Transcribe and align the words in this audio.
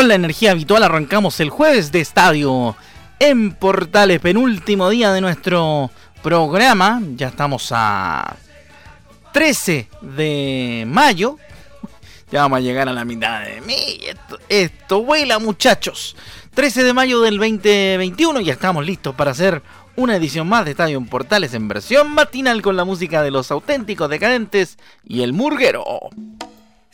Con 0.00 0.08
la 0.08 0.14
energía 0.14 0.52
habitual 0.52 0.82
arrancamos 0.82 1.40
el 1.40 1.50
jueves 1.50 1.92
de 1.92 2.00
estadio 2.00 2.74
en 3.18 3.52
Portales, 3.52 4.18
penúltimo 4.18 4.88
día 4.88 5.12
de 5.12 5.20
nuestro 5.20 5.90
programa. 6.22 7.02
Ya 7.16 7.28
estamos 7.28 7.68
a 7.70 8.36
13 9.34 9.90
de 10.00 10.84
mayo. 10.88 11.36
Ya 12.32 12.40
vamos 12.40 12.56
a 12.56 12.60
llegar 12.60 12.88
a 12.88 12.94
la 12.94 13.04
mitad 13.04 13.42
de 13.44 13.60
mí. 13.60 14.00
Esto, 14.06 14.38
esto 14.48 15.02
vuela, 15.02 15.38
muchachos. 15.38 16.16
13 16.54 16.82
de 16.82 16.94
mayo 16.94 17.20
del 17.20 17.36
2021. 17.36 18.40
Ya 18.40 18.54
estamos 18.54 18.86
listos 18.86 19.14
para 19.14 19.32
hacer 19.32 19.62
una 19.96 20.16
edición 20.16 20.48
más 20.48 20.64
de 20.64 20.70
Estadio 20.70 20.96
en 20.96 21.08
Portales 21.08 21.52
en 21.52 21.68
versión 21.68 22.10
matinal 22.10 22.62
con 22.62 22.74
la 22.74 22.86
música 22.86 23.22
de 23.22 23.32
los 23.32 23.50
auténticos 23.50 24.08
decadentes 24.08 24.78
y 25.06 25.20
el 25.20 25.34
murguero. 25.34 25.84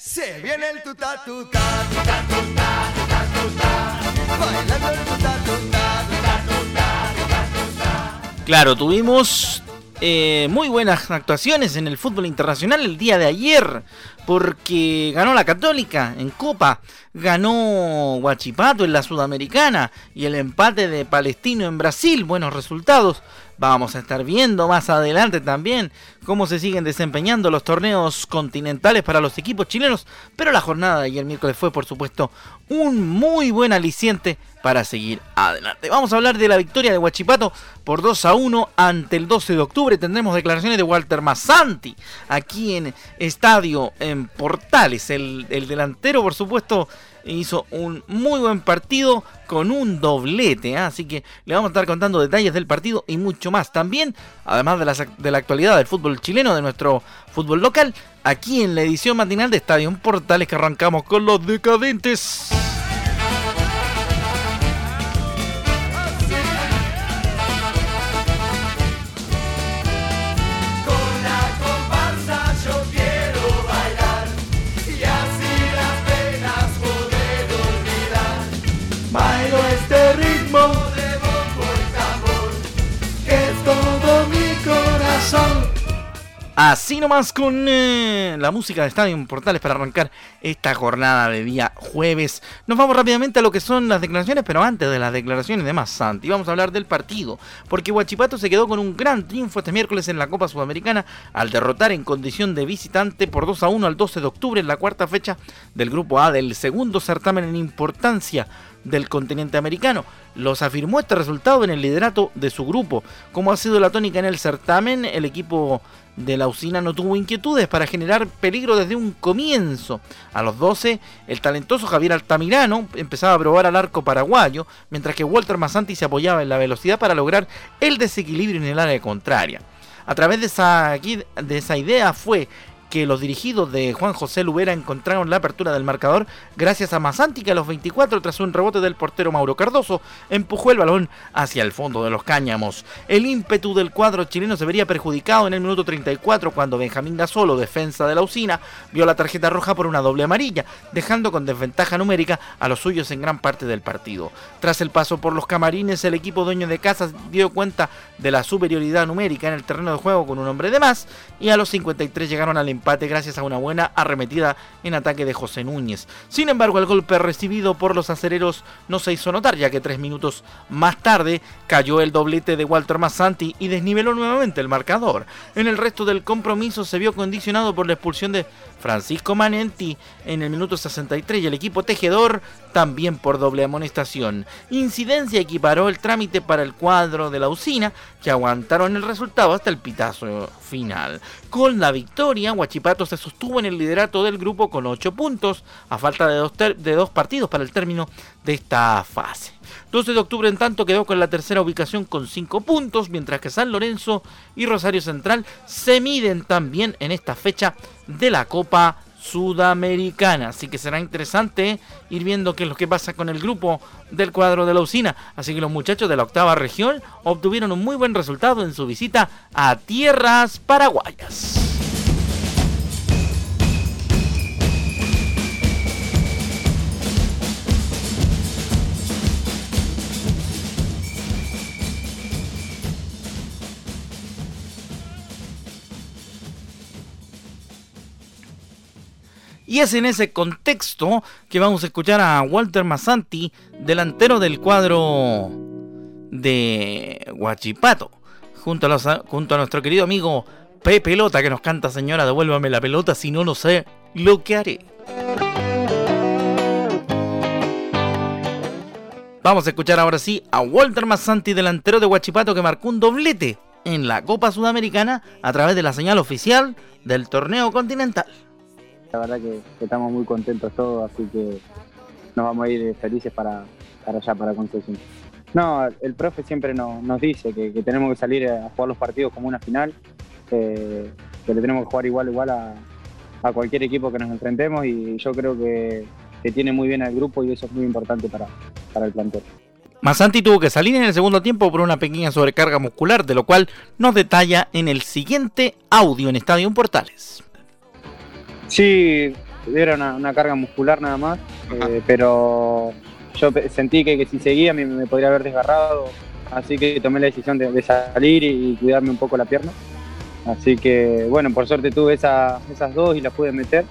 Se 0.06 0.40
viene 0.40 0.70
el 0.70 0.82
tuta 0.84 1.20
tuta, 1.24 1.58
tuta 1.90 2.22
tuta, 2.28 2.92
tuta 2.94 3.26
tuta, 3.34 4.38
bailando 4.38 4.88
el 4.90 4.98
tuta 5.04 5.34
tuta, 5.44 6.04
tuta 6.08 6.42
tuta, 6.46 7.12
tuta 7.16 7.40
tuta. 7.52 8.44
Claro, 8.44 8.76
tuvimos 8.76 9.64
eh, 10.00 10.46
muy 10.48 10.68
buenas 10.68 11.10
actuaciones 11.10 11.74
en 11.74 11.88
el 11.88 11.98
fútbol 11.98 12.26
internacional 12.26 12.84
el 12.84 12.96
día 12.96 13.18
de 13.18 13.26
ayer, 13.26 13.82
porque 14.26 15.12
ganó 15.14 15.32
la 15.32 15.44
Católica 15.44 16.14
en 16.18 16.30
Copa, 16.30 16.80
ganó 17.14 18.16
Huachipato 18.16 18.84
en 18.84 18.92
la 18.92 19.02
Sudamericana 19.02 19.92
y 20.14 20.26
el 20.26 20.34
empate 20.34 20.88
de 20.88 21.04
Palestino 21.04 21.64
en 21.64 21.78
Brasil, 21.78 22.24
buenos 22.24 22.52
resultados. 22.52 23.22
Vamos 23.58 23.96
a 23.96 24.00
estar 24.00 24.22
viendo 24.22 24.68
más 24.68 24.90
adelante 24.90 25.40
también 25.40 25.90
cómo 26.26 26.46
se 26.46 26.58
siguen 26.58 26.84
desempeñando 26.84 27.50
los 27.50 27.64
torneos 27.64 28.26
continentales 28.26 29.02
para 29.02 29.20
los 29.20 29.38
equipos 29.38 29.68
chilenos, 29.68 30.06
pero 30.34 30.52
la 30.52 30.60
jornada 30.60 31.00
de 31.00 31.06
ayer 31.06 31.24
miércoles 31.24 31.56
fue 31.56 31.72
por 31.72 31.86
supuesto 31.86 32.30
un 32.68 33.08
muy 33.08 33.52
buen 33.52 33.72
aliciente 33.72 34.36
para 34.60 34.84
seguir 34.84 35.22
adelante. 35.36 35.88
Vamos 35.88 36.12
a 36.12 36.16
hablar 36.16 36.36
de 36.36 36.48
la 36.48 36.56
victoria 36.56 36.90
de 36.90 36.98
Huachipato 36.98 37.52
por 37.84 38.02
2 38.02 38.24
a 38.24 38.34
1 38.34 38.70
ante 38.76 39.16
el 39.16 39.28
12 39.28 39.52
de 39.54 39.60
octubre. 39.60 39.96
Tendremos 39.96 40.34
declaraciones 40.34 40.76
de 40.76 40.82
Walter 40.82 41.22
Massanti 41.22 41.94
aquí 42.28 42.74
en 42.74 42.92
Estadio 43.18 43.92
Portales. 44.24 45.10
El, 45.10 45.46
el 45.50 45.68
delantero, 45.68 46.22
por 46.22 46.34
supuesto, 46.34 46.88
hizo 47.24 47.66
un 47.70 48.02
muy 48.06 48.40
buen 48.40 48.60
partido 48.60 49.24
con 49.46 49.70
un 49.70 50.00
doblete. 50.00 50.70
¿eh? 50.70 50.78
Así 50.78 51.04
que 51.04 51.24
le 51.44 51.54
vamos 51.54 51.68
a 51.68 51.72
estar 51.72 51.86
contando 51.86 52.20
detalles 52.20 52.52
del 52.52 52.66
partido 52.66 53.04
y 53.06 53.16
mucho 53.16 53.50
más. 53.50 53.72
También, 53.72 54.14
además 54.44 54.78
de 54.78 54.84
la, 54.84 54.94
de 55.18 55.30
la 55.30 55.38
actualidad 55.38 55.76
del 55.76 55.86
fútbol 55.86 56.20
chileno, 56.20 56.54
de 56.54 56.62
nuestro 56.62 57.02
fútbol 57.32 57.60
local, 57.60 57.94
aquí 58.24 58.62
en 58.62 58.74
la 58.74 58.82
edición 58.82 59.16
matinal 59.16 59.50
de 59.50 59.58
Estadio 59.58 59.96
Portales 59.98 60.48
que 60.48 60.54
arrancamos 60.54 61.04
con 61.04 61.24
los 61.24 61.46
decadentes. 61.46 62.65
Así 86.58 87.00
nomás 87.00 87.34
con 87.34 87.66
eh, 87.68 88.34
la 88.40 88.50
música 88.50 88.80
de 88.80 88.88
Estadio 88.88 89.26
Portales 89.26 89.60
para 89.60 89.74
arrancar 89.74 90.10
esta 90.40 90.74
jornada 90.74 91.28
de 91.28 91.44
día 91.44 91.70
jueves. 91.76 92.42
Nos 92.66 92.78
vamos 92.78 92.96
rápidamente 92.96 93.40
a 93.40 93.42
lo 93.42 93.50
que 93.50 93.60
son 93.60 93.88
las 93.88 94.00
declaraciones, 94.00 94.42
pero 94.42 94.62
antes 94.62 94.90
de 94.90 94.98
las 94.98 95.12
declaraciones 95.12 95.66
de 95.66 95.74
Massanti, 95.74 96.30
vamos 96.30 96.48
a 96.48 96.52
hablar 96.52 96.72
del 96.72 96.86
partido. 96.86 97.38
Porque 97.68 97.92
Huachipato 97.92 98.38
se 98.38 98.48
quedó 98.48 98.66
con 98.68 98.78
un 98.78 98.96
gran 98.96 99.28
triunfo 99.28 99.58
este 99.58 99.70
miércoles 99.70 100.08
en 100.08 100.18
la 100.18 100.28
Copa 100.28 100.48
Sudamericana 100.48 101.04
al 101.34 101.50
derrotar 101.50 101.92
en 101.92 102.04
condición 102.04 102.54
de 102.54 102.64
visitante 102.64 103.28
por 103.28 103.44
2 103.44 103.62
a 103.62 103.68
1 103.68 103.86
al 103.86 103.98
12 103.98 104.20
de 104.20 104.26
octubre 104.26 104.58
en 104.58 104.66
la 104.66 104.78
cuarta 104.78 105.06
fecha 105.06 105.36
del 105.74 105.90
Grupo 105.90 106.20
A 106.20 106.32
del 106.32 106.54
segundo 106.54 107.00
certamen 107.00 107.44
en 107.44 107.56
importancia 107.56 108.48
del 108.86 109.08
continente 109.08 109.58
americano. 109.58 110.04
Los 110.34 110.62
afirmó 110.62 111.00
este 111.00 111.14
resultado 111.14 111.64
en 111.64 111.70
el 111.70 111.82
liderato 111.82 112.30
de 112.34 112.50
su 112.50 112.66
grupo. 112.66 113.02
Como 113.32 113.52
ha 113.52 113.56
sido 113.56 113.80
la 113.80 113.90
tónica 113.90 114.18
en 114.18 114.24
el 114.24 114.38
certamen, 114.38 115.04
el 115.04 115.24
equipo 115.24 115.82
de 116.16 116.36
la 116.36 116.48
usina 116.48 116.80
no 116.80 116.94
tuvo 116.94 117.14
inquietudes 117.14 117.68
para 117.68 117.86
generar 117.86 118.26
peligro 118.26 118.76
desde 118.76 118.96
un 118.96 119.12
comienzo. 119.12 120.00
A 120.32 120.42
los 120.42 120.58
12, 120.58 120.98
el 121.26 121.40
talentoso 121.40 121.86
Javier 121.86 122.12
Altamirano 122.12 122.86
empezaba 122.94 123.34
a 123.34 123.38
probar 123.38 123.66
al 123.66 123.76
arco 123.76 124.02
paraguayo, 124.02 124.66
mientras 124.90 125.14
que 125.14 125.24
Walter 125.24 125.58
Massanti 125.58 125.94
se 125.94 126.06
apoyaba 126.06 126.42
en 126.42 126.48
la 126.48 126.58
velocidad 126.58 126.98
para 126.98 127.14
lograr 127.14 127.46
el 127.80 127.98
desequilibrio 127.98 128.60
en 128.60 128.68
el 128.68 128.78
área 128.78 129.00
contraria. 129.00 129.60
A 130.06 130.14
través 130.14 130.40
de 130.40 130.46
esa, 130.46 130.96
de 130.96 131.58
esa 131.58 131.76
idea 131.76 132.12
fue 132.12 132.48
que 132.90 133.06
los 133.06 133.20
dirigidos 133.20 133.72
de 133.72 133.92
Juan 133.92 134.12
José 134.12 134.44
Lubera 134.44 134.72
encontraron 134.72 135.30
la 135.30 135.36
apertura 135.36 135.72
del 135.72 135.84
marcador 135.84 136.26
gracias 136.56 136.92
a 136.92 137.00
Masanti 137.00 137.42
que 137.42 137.52
a 137.52 137.54
los 137.54 137.66
24 137.66 138.20
tras 138.20 138.40
un 138.40 138.52
rebote 138.52 138.80
del 138.80 138.94
portero 138.94 139.32
Mauro 139.32 139.56
Cardoso 139.56 140.00
empujó 140.30 140.70
el 140.70 140.78
balón 140.78 141.08
hacia 141.32 141.62
el 141.62 141.72
fondo 141.72 142.04
de 142.04 142.10
los 142.10 142.22
cáñamos. 142.22 142.84
El 143.08 143.26
ímpetu 143.26 143.74
del 143.74 143.90
cuadro 143.90 144.24
chileno 144.24 144.56
se 144.56 144.64
vería 144.64 144.86
perjudicado 144.86 145.46
en 145.46 145.54
el 145.54 145.60
minuto 145.60 145.84
34 145.84 146.50
cuando 146.52 146.78
Benjamín 146.78 147.16
Gasolo, 147.16 147.56
defensa 147.56 148.06
de 148.06 148.14
la 148.14 148.22
usina, 148.22 148.60
vio 148.92 149.06
la 149.06 149.16
tarjeta 149.16 149.50
roja 149.50 149.74
por 149.74 149.86
una 149.86 150.00
doble 150.00 150.24
amarilla, 150.24 150.64
dejando 150.92 151.32
con 151.32 151.46
desventaja 151.46 151.98
numérica 151.98 152.38
a 152.58 152.68
los 152.68 152.80
suyos 152.80 153.10
en 153.10 153.20
gran 153.20 153.38
parte 153.38 153.66
del 153.66 153.80
partido. 153.80 154.30
Tras 154.60 154.80
el 154.80 154.90
paso 154.90 155.18
por 155.18 155.32
los 155.32 155.46
camarines, 155.46 156.04
el 156.04 156.14
equipo 156.14 156.44
dueño 156.44 156.66
de 156.66 156.78
casa 156.78 157.10
dio 157.30 157.50
cuenta 157.50 157.90
de 158.18 158.30
la 158.30 158.42
superioridad 158.42 159.06
numérica 159.06 159.48
en 159.48 159.54
el 159.54 159.64
terreno 159.64 159.92
de 159.92 159.98
juego 159.98 160.26
con 160.26 160.38
un 160.38 160.48
hombre 160.48 160.70
de 160.70 160.80
más 160.80 161.06
y 161.40 161.48
a 161.48 161.56
los 161.56 161.68
53 161.70 162.28
llegaron 162.28 162.56
al 162.56 162.68
empate 162.76 163.08
gracias 163.08 163.38
a 163.38 163.42
una 163.42 163.56
buena 163.56 163.90
arremetida 163.94 164.56
en 164.82 164.94
ataque 164.94 165.24
de 165.24 165.34
José 165.34 165.64
Núñez. 165.64 166.06
Sin 166.28 166.48
embargo, 166.48 166.78
el 166.78 166.86
golpe 166.86 167.18
recibido 167.18 167.74
por 167.74 167.94
los 167.94 168.10
acereros 168.10 168.64
no 168.88 168.98
se 168.98 169.12
hizo 169.12 169.32
notar, 169.32 169.56
ya 169.56 169.70
que 169.70 169.80
tres 169.80 169.98
minutos 169.98 170.44
más 170.68 170.96
tarde 170.98 171.40
cayó 171.66 172.00
el 172.00 172.12
doblete 172.12 172.56
de 172.56 172.64
Walter 172.64 172.98
Massanti 172.98 173.56
y 173.58 173.68
desniveló 173.68 174.14
nuevamente 174.14 174.60
el 174.60 174.68
marcador. 174.68 175.26
En 175.54 175.66
el 175.66 175.78
resto 175.78 176.04
del 176.04 176.22
compromiso 176.22 176.84
se 176.84 176.98
vio 176.98 177.12
condicionado 177.12 177.74
por 177.74 177.86
la 177.86 177.94
expulsión 177.94 178.32
de 178.32 178.46
Francisco 178.80 179.34
Manenti 179.34 179.96
en 180.24 180.42
el 180.42 180.50
minuto 180.50 180.76
63 180.76 181.42
y 181.42 181.46
el 181.46 181.54
equipo 181.54 181.82
tejedor 181.82 182.42
también 182.76 183.16
por 183.16 183.38
doble 183.38 183.64
amonestación. 183.64 184.44
Incidencia 184.68 185.40
equiparó 185.40 185.88
el 185.88 185.98
trámite 185.98 186.42
para 186.42 186.62
el 186.62 186.74
cuadro 186.74 187.30
de 187.30 187.40
la 187.40 187.48
usina 187.48 187.94
que 188.22 188.30
aguantaron 188.30 188.96
el 188.96 189.02
resultado 189.02 189.54
hasta 189.54 189.70
el 189.70 189.78
pitazo 189.78 190.50
final. 190.60 191.22
Con 191.48 191.78
la 191.78 191.90
victoria, 191.90 192.52
Huachipato 192.52 193.06
se 193.06 193.16
sostuvo 193.16 193.60
en 193.60 193.64
el 193.64 193.78
liderato 193.78 194.22
del 194.22 194.36
grupo 194.36 194.68
con 194.68 194.84
8 194.84 195.12
puntos, 195.12 195.64
a 195.88 195.96
falta 195.96 196.28
de 196.28 196.34
dos, 196.36 196.52
de 196.58 196.92
dos 196.94 197.08
partidos 197.08 197.48
para 197.48 197.64
el 197.64 197.72
término 197.72 198.10
de 198.44 198.52
esta 198.52 199.02
fase. 199.04 199.54
12 199.90 200.12
de 200.12 200.18
octubre 200.18 200.46
en 200.46 200.58
tanto 200.58 200.84
quedó 200.84 201.06
con 201.06 201.18
la 201.18 201.30
tercera 201.30 201.62
ubicación 201.62 202.04
con 202.04 202.26
5 202.26 202.60
puntos, 202.60 203.08
mientras 203.08 203.40
que 203.40 203.48
San 203.48 203.72
Lorenzo 203.72 204.22
y 204.54 204.66
Rosario 204.66 205.00
Central 205.00 205.46
se 205.64 206.02
miden 206.02 206.44
también 206.44 206.94
en 207.00 207.10
esta 207.10 207.34
fecha 207.36 207.74
de 208.06 208.30
la 208.30 208.44
Copa 208.44 208.98
Sudamericana. 209.26 210.48
Así 210.48 210.68
que 210.68 210.78
será 210.78 211.00
interesante 211.00 211.80
ir 212.10 212.24
viendo 212.24 212.54
qué 212.54 212.62
es 212.64 212.68
lo 212.68 212.76
que 212.76 212.88
pasa 212.88 213.12
con 213.12 213.28
el 213.28 213.40
grupo 213.40 213.80
del 214.10 214.32
cuadro 214.32 214.66
de 214.66 214.74
la 214.74 214.80
usina. 214.80 215.16
Así 215.36 215.54
que 215.54 215.60
los 215.60 215.70
muchachos 215.70 216.08
de 216.08 216.16
la 216.16 216.22
octava 216.22 216.54
región 216.54 217.02
obtuvieron 217.24 217.72
un 217.72 217.84
muy 217.84 217.96
buen 217.96 218.14
resultado 218.14 218.62
en 218.62 218.74
su 218.74 218.86
visita 218.86 219.28
a 219.52 219.76
tierras 219.76 220.58
paraguayas. 220.58 221.65
Y 239.76 239.80
es 239.80 239.92
en 239.92 240.06
ese 240.06 240.32
contexto 240.32 241.22
que 241.50 241.60
vamos 241.60 241.82
a 241.82 241.88
escuchar 241.88 242.18
a 242.18 242.40
Walter 242.40 242.82
Massanti, 242.82 243.52
delantero 243.78 244.38
del 244.40 244.58
cuadro 244.58 245.50
de 246.30 247.30
Huachipato, 247.34 248.10
junto 248.64 248.86
a, 248.86 249.58
nuestro 249.58 249.82
querido 249.82 250.04
amigo 250.04 250.46
Pepe 250.82 251.02
Pelota 251.02 251.42
que 251.42 251.50
nos 251.50 251.60
canta 251.60 251.90
Señora, 251.90 252.24
devuélvame 252.24 252.70
la 252.70 252.80
pelota, 252.80 253.14
si 253.14 253.30
no, 253.30 253.44
no 253.44 253.54
sé 253.54 253.84
lo 254.14 254.42
que 254.42 254.56
haré. 254.56 254.78
Vamos 259.42 259.66
a 259.66 259.68
escuchar 259.68 260.00
ahora 260.00 260.18
sí 260.18 260.42
a 260.52 260.62
Walter 260.62 261.04
Massanti, 261.04 261.52
delantero 261.52 262.00
de 262.00 262.06
Huachipato, 262.06 262.54
que 262.54 262.62
marcó 262.62 262.88
un 262.88 262.98
doblete 262.98 263.58
en 263.84 264.08
la 264.08 264.24
Copa 264.24 264.52
Sudamericana 264.52 265.22
a 265.42 265.52
través 265.52 265.76
de 265.76 265.82
la 265.82 265.92
señal 265.92 266.16
oficial 266.16 266.76
del 267.04 267.28
torneo 267.28 267.70
continental. 267.72 268.24
La 269.12 269.20
verdad 269.20 269.40
que, 269.40 269.60
estamos 269.84 270.12
muy 270.12 270.24
contentos 270.24 270.72
todos, 270.74 271.10
así 271.10 271.24
que 271.32 271.58
nos 272.34 272.44
vamos 272.44 272.66
a 272.66 272.68
ir 272.68 272.94
felices 272.96 273.32
para, 273.32 273.64
para 274.04 274.18
allá, 274.18 274.34
para 274.34 274.54
Concepción. 274.54 274.98
No, 275.54 275.88
el 276.02 276.14
profe 276.14 276.42
siempre 276.42 276.74
nos 276.74 277.20
dice 277.20 277.52
que, 277.52 277.70
tenemos 277.82 278.10
que 278.10 278.16
salir 278.16 278.48
a 278.48 278.68
jugar 278.70 278.88
los 278.88 278.96
partidos 278.98 279.32
como 279.32 279.48
una 279.48 279.58
final, 279.58 279.94
que 280.50 281.10
le 281.46 281.60
tenemos 281.60 281.84
que 281.84 281.90
jugar 281.90 282.06
igual 282.06 282.28
igual 282.28 282.50
a, 282.50 282.74
cualquier 283.54 283.84
equipo 283.84 284.10
que 284.10 284.18
nos 284.18 284.28
enfrentemos 284.30 284.84
y 284.84 285.16
yo 285.18 285.30
creo 285.32 285.56
que, 285.56 286.04
tiene 286.52 286.70
muy 286.70 286.86
bien 286.86 287.02
al 287.02 287.12
grupo 287.12 287.42
y 287.42 287.50
eso 287.50 287.66
es 287.66 287.72
muy 287.72 287.84
importante 287.84 288.28
para, 288.28 288.46
para 288.92 289.06
el 289.06 289.12
plantel. 289.12 289.42
Masanti 290.00 290.42
tuvo 290.42 290.60
que 290.60 290.70
salir 290.70 290.94
en 290.94 291.02
el 291.02 291.12
segundo 291.12 291.42
tiempo 291.42 291.72
por 291.72 291.80
una 291.80 291.98
pequeña 291.98 292.30
sobrecarga 292.30 292.78
muscular, 292.78 293.26
de 293.26 293.34
lo 293.34 293.44
cual 293.44 293.68
nos 293.98 294.14
detalla 294.14 294.68
en 294.72 294.86
el 294.86 295.02
siguiente 295.02 295.74
audio 295.90 296.28
en 296.28 296.36
Estadio 296.36 296.70
Portales. 296.70 297.42
Sí, 298.68 299.32
era 299.74 299.94
una, 299.94 300.34
carga 300.34 300.54
muscular 300.54 301.00
nada 301.00 301.16
más, 301.16 301.38
eh, 301.88 302.02
pero 302.06 302.92
yo 303.34 303.50
sentí 303.70 304.04
que, 304.04 304.26
si 304.26 304.38
seguía 304.38 304.72
me, 304.72 305.06
podría 305.06 305.28
haber 305.28 305.42
desgarrado, 305.42 306.06
así 306.50 306.78
que 306.78 307.00
tomé 307.00 307.20
la 307.20 307.26
decisión 307.26 307.58
de, 307.58 307.82
salir 307.82 308.42
y, 308.42 308.76
cuidarme 308.76 309.10
un 309.10 309.16
poco 309.16 309.36
la 309.36 309.44
pierna. 309.44 309.72
Así 310.46 310.76
que 310.76 311.26
bueno, 311.28 311.52
por 311.52 311.66
suerte 311.66 311.90
tuve 311.90 312.14
esas 312.14 312.60
dos 312.94 313.16
y 313.16 313.20
las 313.20 313.32
pude 313.32 313.50
meter 313.50 313.84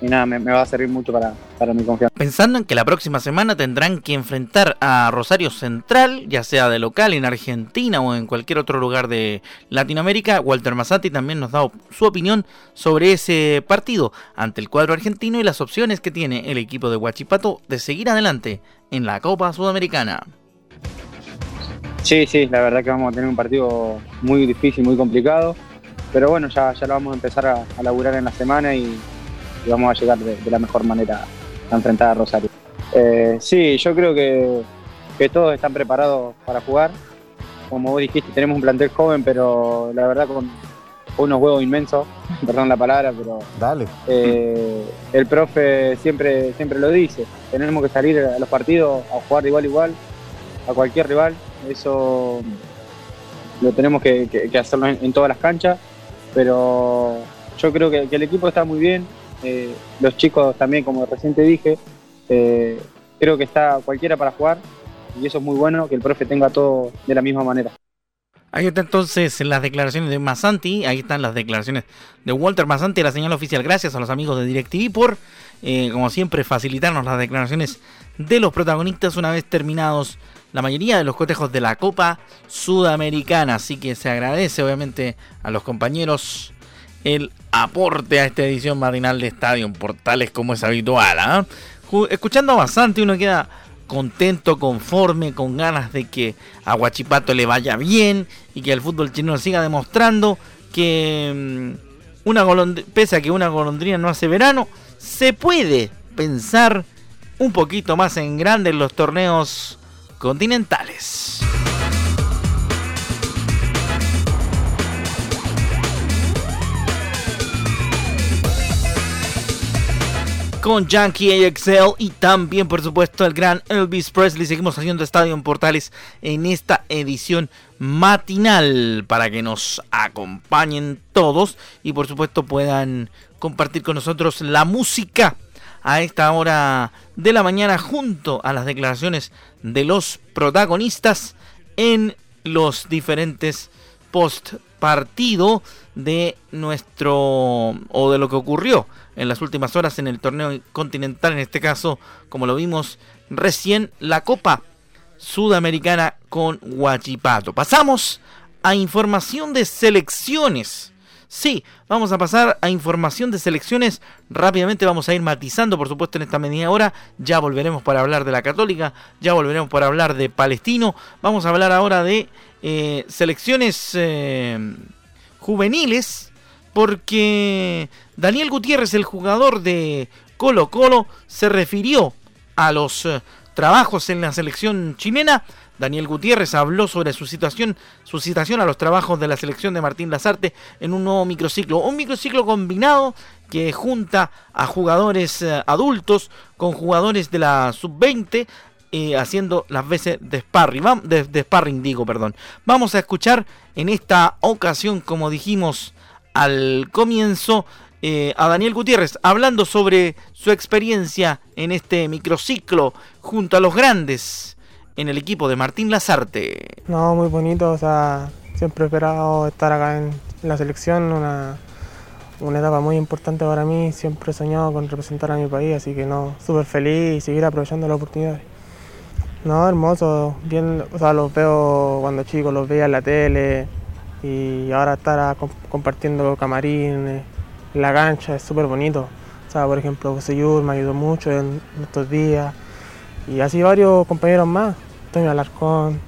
y 0.00 0.06
nada, 0.06 0.26
me, 0.26 0.38
va 0.38 0.62
a 0.62 0.66
servir 0.66 0.88
mucho 0.88 1.12
para, 1.12 1.34
para, 1.58 1.72
mi 1.72 1.82
confianza. 1.82 2.14
Pensando 2.14 2.58
en 2.58 2.64
que 2.64 2.74
la 2.74 2.84
próxima 2.84 3.20
semana 3.20 3.56
tendrán 3.56 4.00
que 4.00 4.14
enfrentar 4.14 4.76
a 4.80 5.10
Rosario 5.12 5.50
Central, 5.50 6.24
ya 6.28 6.44
sea 6.44 6.68
de 6.68 6.78
local 6.78 7.14
en 7.14 7.24
Argentina 7.24 8.00
o 8.00 8.14
en 8.14 8.26
cualquier 8.26 8.58
otro 8.58 8.78
lugar 8.78 9.08
de 9.08 9.42
Latinoamérica, 9.70 10.40
Walter 10.40 10.74
Massati 10.74 11.10
también 11.10 11.40
nos 11.40 11.52
da 11.52 11.70
su 11.90 12.04
opinión 12.04 12.44
sobre 12.74 13.12
ese 13.12 13.64
partido 13.66 14.12
ante 14.34 14.60
el 14.60 14.68
cuadro 14.68 14.92
argentino 14.92 15.40
y 15.40 15.44
las 15.44 15.60
opciones 15.60 16.00
que 16.00 16.10
tiene 16.10 16.50
el 16.50 16.58
equipo 16.58 16.90
de 16.90 16.96
Huachipato 16.96 17.60
de 17.68 17.78
seguir 17.78 18.10
adelante 18.10 18.60
en 18.90 19.06
la 19.06 19.20
Copa 19.20 19.52
Sudamericana. 19.52 20.22
Sí, 22.02 22.26
sí, 22.26 22.46
la 22.46 22.60
verdad 22.60 22.84
que 22.84 22.90
vamos 22.90 23.12
a 23.12 23.14
tener 23.14 23.28
un 23.28 23.34
partido 23.34 23.98
muy 24.22 24.46
difícil, 24.46 24.84
muy 24.84 24.96
complicado, 24.96 25.56
pero 26.12 26.30
bueno, 26.30 26.48
ya, 26.48 26.72
ya 26.72 26.86
lo 26.86 26.94
vamos 26.94 27.12
a 27.12 27.14
empezar 27.14 27.46
a, 27.46 27.64
a 27.76 27.82
laburar 27.82 28.14
en 28.14 28.26
la 28.26 28.30
semana 28.30 28.74
y 28.74 28.96
y 29.66 29.70
vamos 29.70 29.90
a 29.90 30.00
llegar 30.00 30.18
de, 30.18 30.50
la 30.50 30.58
mejor 30.58 30.84
manera 30.84 31.24
a 31.70 31.74
enfrentar 31.74 32.10
a 32.10 32.14
Rosario. 32.14 32.48
Eh, 32.92 33.36
sí, 33.40 33.76
yo 33.78 33.94
creo 33.94 34.14
que, 34.14 34.62
todos 35.32 35.54
están 35.54 35.72
preparados 35.72 36.34
para 36.44 36.60
jugar. 36.60 36.90
Como 37.68 37.90
vos 37.90 38.00
dijiste, 38.00 38.30
tenemos 38.32 38.56
un 38.56 38.62
plantel 38.62 38.90
joven, 38.90 39.24
pero 39.24 39.90
la 39.92 40.06
verdad 40.06 40.28
con 40.28 40.48
unos 41.18 41.40
huevos 41.40 41.62
inmensos, 41.62 42.06
perdón 42.46 42.68
la 42.68 42.76
palabra, 42.76 43.12
pero 43.16 43.40
Dale. 43.58 43.86
Eh, 44.06 44.84
el 45.12 45.26
profe 45.26 45.96
siempre, 45.96 46.52
siempre 46.52 46.78
lo 46.78 46.90
dice, 46.90 47.24
tenemos 47.50 47.82
que 47.82 47.88
salir 47.88 48.18
a 48.20 48.38
los 48.38 48.48
partidos 48.48 49.02
a 49.12 49.20
jugar 49.26 49.42
de 49.42 49.48
igual 49.48 49.64
a 49.64 49.66
igual 49.66 49.94
a 50.68 50.74
cualquier 50.74 51.08
rival, 51.08 51.34
eso 51.68 52.40
lo 53.62 53.72
tenemos 53.72 54.02
que, 54.02 54.50
hacerlo 54.58 54.86
en, 54.86 55.12
todas 55.12 55.28
las 55.28 55.38
canchas, 55.38 55.78
pero 56.34 57.16
yo 57.58 57.72
creo 57.72 57.90
que 57.90 58.08
el 58.10 58.22
equipo 58.22 58.48
está 58.48 58.64
muy 58.64 58.78
bien, 58.78 59.06
eh, 59.42 59.74
los 60.00 60.16
chicos 60.16 60.56
también, 60.56 60.84
como 60.84 61.06
recién 61.06 61.34
te 61.34 61.42
dije, 61.42 61.78
eh, 62.28 62.80
creo 63.18 63.36
que 63.36 63.44
está 63.44 63.80
cualquiera 63.84 64.16
para 64.16 64.32
jugar 64.32 64.58
y 65.20 65.26
eso 65.26 65.38
es 65.38 65.44
muy 65.44 65.56
bueno, 65.56 65.88
que 65.88 65.94
el 65.94 66.00
profe 66.00 66.26
tenga 66.26 66.50
todo 66.50 66.92
de 67.06 67.14
la 67.14 67.22
misma 67.22 67.44
manera. 67.44 67.70
Ahí 68.52 68.66
está 68.66 68.80
entonces 68.80 69.38
las 69.42 69.60
declaraciones 69.60 70.08
de 70.08 70.18
Masanti, 70.18 70.86
ahí 70.86 71.00
están 71.00 71.20
las 71.20 71.34
declaraciones 71.34 71.84
de 72.24 72.32
Walter 72.32 72.66
Masanti, 72.66 73.02
la 73.02 73.12
señal 73.12 73.32
oficial. 73.32 73.62
Gracias 73.62 73.94
a 73.94 74.00
los 74.00 74.08
amigos 74.08 74.38
de 74.38 74.46
DirecTV 74.46 74.92
por, 74.92 75.18
eh, 75.62 75.90
como 75.92 76.08
siempre, 76.08 76.42
facilitarnos 76.42 77.04
las 77.04 77.18
declaraciones 77.18 77.80
de 78.16 78.40
los 78.40 78.52
protagonistas 78.52 79.16
una 79.16 79.30
vez 79.30 79.44
terminados 79.44 80.18
la 80.52 80.62
mayoría 80.62 80.96
de 80.96 81.04
los 81.04 81.16
cotejos 81.16 81.52
de 81.52 81.60
la 81.60 81.76
Copa 81.76 82.18
Sudamericana. 82.46 83.56
Así 83.56 83.76
que 83.76 83.94
se 83.94 84.08
agradece 84.08 84.62
obviamente 84.62 85.16
a 85.42 85.50
los 85.50 85.62
compañeros 85.62 86.54
el 87.04 87.30
aporte 87.52 88.20
a 88.20 88.26
esta 88.26 88.44
edición 88.44 88.78
matinal 88.78 89.20
de 89.20 89.28
Estadio 89.28 89.72
Portales 89.72 90.30
como 90.30 90.54
es 90.54 90.64
habitual. 90.64 91.18
¿ah? 91.18 91.46
Escuchando 92.10 92.56
bastante 92.56 93.02
uno 93.02 93.16
queda 93.16 93.48
contento, 93.86 94.58
conforme, 94.58 95.32
con 95.32 95.56
ganas 95.56 95.92
de 95.92 96.04
que 96.04 96.34
a 96.64 96.74
Guachipato 96.74 97.34
le 97.34 97.46
vaya 97.46 97.76
bien 97.76 98.26
y 98.54 98.62
que 98.62 98.72
el 98.72 98.80
fútbol 98.80 99.12
chino 99.12 99.38
siga 99.38 99.62
demostrando 99.62 100.38
que 100.72 101.32
mm, 101.34 102.28
una 102.28 102.44
pese 102.92 103.16
a 103.16 103.20
que 103.20 103.30
una 103.30 103.48
golondrina 103.48 103.98
no 103.98 104.08
hace 104.08 104.26
verano, 104.26 104.68
se 104.98 105.32
puede 105.32 105.90
pensar 106.16 106.84
un 107.38 107.52
poquito 107.52 107.96
más 107.96 108.16
en 108.16 108.36
grande 108.38 108.70
en 108.70 108.78
los 108.78 108.94
torneos 108.94 109.78
continentales. 110.18 111.40
Con 120.66 120.88
Yankee 120.88 121.44
AXL 121.44 121.94
y 121.96 122.10
también 122.10 122.66
por 122.66 122.82
supuesto 122.82 123.24
el 123.24 123.34
gran 123.34 123.62
Elvis 123.68 124.10
Presley. 124.10 124.46
Seguimos 124.46 124.76
haciendo 124.76 125.04
Estadio 125.04 125.32
en 125.32 125.44
Portales 125.44 125.92
en 126.22 126.44
esta 126.44 126.84
edición 126.88 127.48
matinal 127.78 129.04
para 129.06 129.30
que 129.30 129.44
nos 129.44 129.80
acompañen 129.92 131.00
todos 131.12 131.56
y 131.84 131.92
por 131.92 132.08
supuesto 132.08 132.42
puedan 132.42 133.10
compartir 133.38 133.84
con 133.84 133.94
nosotros 133.94 134.40
la 134.40 134.64
música 134.64 135.36
a 135.84 136.00
esta 136.00 136.32
hora 136.32 136.90
de 137.14 137.32
la 137.32 137.44
mañana 137.44 137.78
junto 137.78 138.40
a 138.42 138.52
las 138.52 138.66
declaraciones 138.66 139.30
de 139.62 139.84
los 139.84 140.18
protagonistas 140.34 141.36
en 141.76 142.16
los 142.42 142.88
diferentes 142.88 143.70
post 144.10 144.54
partido 144.80 145.62
de 145.94 146.36
nuestro 146.50 147.14
o 147.88 148.10
de 148.10 148.18
lo 148.18 148.28
que 148.28 148.34
ocurrió 148.34 148.88
en 149.16 149.28
las 149.28 149.40
últimas 149.42 149.74
horas 149.76 149.98
en 149.98 150.06
el 150.06 150.20
torneo 150.20 150.60
continental, 150.72 151.32
en 151.32 151.38
este 151.40 151.60
caso, 151.60 151.98
como 152.28 152.46
lo 152.46 152.54
vimos 152.54 152.98
recién, 153.30 153.90
la 153.98 154.22
Copa 154.22 154.62
Sudamericana 155.16 156.14
con 156.28 156.60
Huachipato. 156.62 157.52
Pasamos 157.52 158.20
a 158.62 158.74
información 158.74 159.52
de 159.52 159.64
selecciones. 159.64 160.92
Sí, 161.28 161.64
vamos 161.88 162.12
a 162.12 162.18
pasar 162.18 162.58
a 162.60 162.70
información 162.70 163.30
de 163.30 163.38
selecciones. 163.38 164.00
Rápidamente 164.30 164.86
vamos 164.86 165.08
a 165.08 165.14
ir 165.14 165.22
matizando, 165.22 165.76
por 165.76 165.88
supuesto, 165.88 166.18
en 166.18 166.22
esta 166.22 166.38
media 166.38 166.70
hora. 166.70 166.94
Ya 167.18 167.40
volveremos 167.40 167.82
para 167.82 168.00
hablar 168.00 168.24
de 168.24 168.32
la 168.32 168.42
Católica, 168.42 168.92
ya 169.20 169.32
volveremos 169.32 169.68
para 169.68 169.86
hablar 169.86 170.14
de 170.14 170.30
Palestino. 170.30 170.94
Vamos 171.22 171.44
a 171.44 171.48
hablar 171.48 171.72
ahora 171.72 172.04
de 172.04 172.28
eh, 172.62 173.04
selecciones 173.08 173.90
eh, 173.94 174.58
juveniles 175.40 176.32
porque 176.72 177.88
Daniel 178.16 178.50
Gutiérrez, 178.50 178.94
el 178.94 179.04
jugador 179.04 179.60
de 179.60 180.08
Colo 180.36 180.70
Colo, 180.70 181.06
se 181.26 181.48
refirió 181.48 182.14
a 182.56 182.72
los 182.72 183.04
eh, 183.04 183.20
trabajos 183.54 184.08
en 184.10 184.20
la 184.20 184.32
selección 184.32 184.96
chilena. 184.96 185.44
Daniel 185.78 186.08
Gutiérrez 186.08 186.54
habló 186.54 186.88
sobre 186.88 187.12
su 187.12 187.26
situación, 187.26 187.76
su 188.04 188.18
situación 188.18 188.62
a 188.62 188.64
los 188.64 188.78
trabajos 188.78 189.20
de 189.20 189.28
la 189.28 189.36
selección 189.36 189.74
de 189.74 189.82
Martín 189.82 190.10
Lazarte 190.10 190.54
en 190.80 190.94
un 190.94 191.04
nuevo 191.04 191.26
microciclo, 191.26 191.78
un 191.78 191.96
microciclo 191.96 192.46
combinado 192.46 193.14
que 193.50 193.72
junta 193.72 194.30
a 194.54 194.66
jugadores 194.66 195.42
eh, 195.42 195.62
adultos 195.66 196.30
con 196.56 196.72
jugadores 196.72 197.30
de 197.30 197.38
la 197.40 197.74
sub-20 197.74 198.46
eh, 198.92 199.16
haciendo 199.16 199.66
las 199.68 199.86
veces 199.86 200.16
de 200.20 200.40
sparring, 200.40 201.02
de 201.04 201.40
sparring 201.42 201.82
digo, 201.82 202.06
perdón. 202.06 202.34
Vamos 202.64 202.94
a 202.94 203.00
escuchar 203.00 203.44
en 203.74 203.90
esta 203.90 204.36
ocasión, 204.40 205.00
como 205.00 205.28
dijimos 205.28 205.92
al 206.32 206.88
comienzo 206.92 207.64
eh, 208.02 208.34
a 208.36 208.48
Daniel 208.48 208.74
Gutiérrez 208.74 209.18
hablando 209.22 209.64
sobre 209.64 210.16
su 210.32 210.50
experiencia 210.50 211.40
en 211.56 211.72
este 211.72 212.08
microciclo 212.08 212.92
junto 213.20 213.56
a 213.56 213.60
los 213.60 213.74
grandes 213.74 214.56
en 214.96 215.08
el 215.08 215.18
equipo 215.18 215.48
de 215.48 215.56
Martín 215.56 215.90
Lazarte. 215.90 216.82
No, 216.88 217.14
muy 217.14 217.28
bonito, 217.28 217.72
o 217.72 217.78
sea, 217.78 218.30
siempre 218.54 218.84
he 218.84 218.86
esperado 218.86 219.46
estar 219.46 219.72
acá 219.72 219.98
en 219.98 220.10
la 220.42 220.56
selección, 220.56 221.12
una, 221.12 221.56
una 222.40 222.58
etapa 222.58 222.80
muy 222.80 222.96
importante 222.96 223.44
para 223.44 223.64
mí, 223.64 223.92
siempre 223.92 224.30
he 224.30 224.34
soñado 224.34 224.72
con 224.72 224.88
representar 224.88 225.32
a 225.32 225.36
mi 225.36 225.46
país, 225.46 225.76
así 225.76 225.94
que 225.94 226.06
no, 226.06 226.34
súper 226.44 226.64
feliz 226.64 227.16
y 227.16 227.20
seguir 227.20 227.44
aprovechando 227.44 227.88
las 227.88 227.96
oportunidades. 227.96 228.40
No, 229.44 229.68
hermoso, 229.68 230.36
bien, 230.44 230.82
o 230.92 230.98
sea, 230.98 231.12
los 231.12 231.32
veo 231.32 231.98
cuando 232.00 232.24
chicos, 232.24 232.52
los 232.52 232.68
veía 232.68 232.86
en 232.86 232.92
la 232.92 233.02
tele 233.02 233.68
y 234.22 234.72
ahora 234.72 234.94
estar 234.94 235.36
compartiendo 235.68 236.36
camarines, 236.36 236.96
en 236.96 237.35
la 237.76 237.92
cancha, 237.92 238.36
es 238.36 238.42
súper 238.42 238.66
bonito. 238.66 239.08
O 239.48 239.50
sea, 239.50 239.66
por 239.66 239.78
ejemplo, 239.78 240.14
José 240.14 240.36
Yur 240.36 240.62
me 240.62 240.72
ayudó 240.72 240.94
mucho 240.94 241.30
en 241.30 241.60
estos 241.80 242.10
días 242.10 242.54
y 243.28 243.40
así 243.40 243.62
varios 243.62 244.06
compañeros 244.06 244.46
más, 244.46 244.76
Antonio 245.06 245.30
Alarcón 245.30 246.00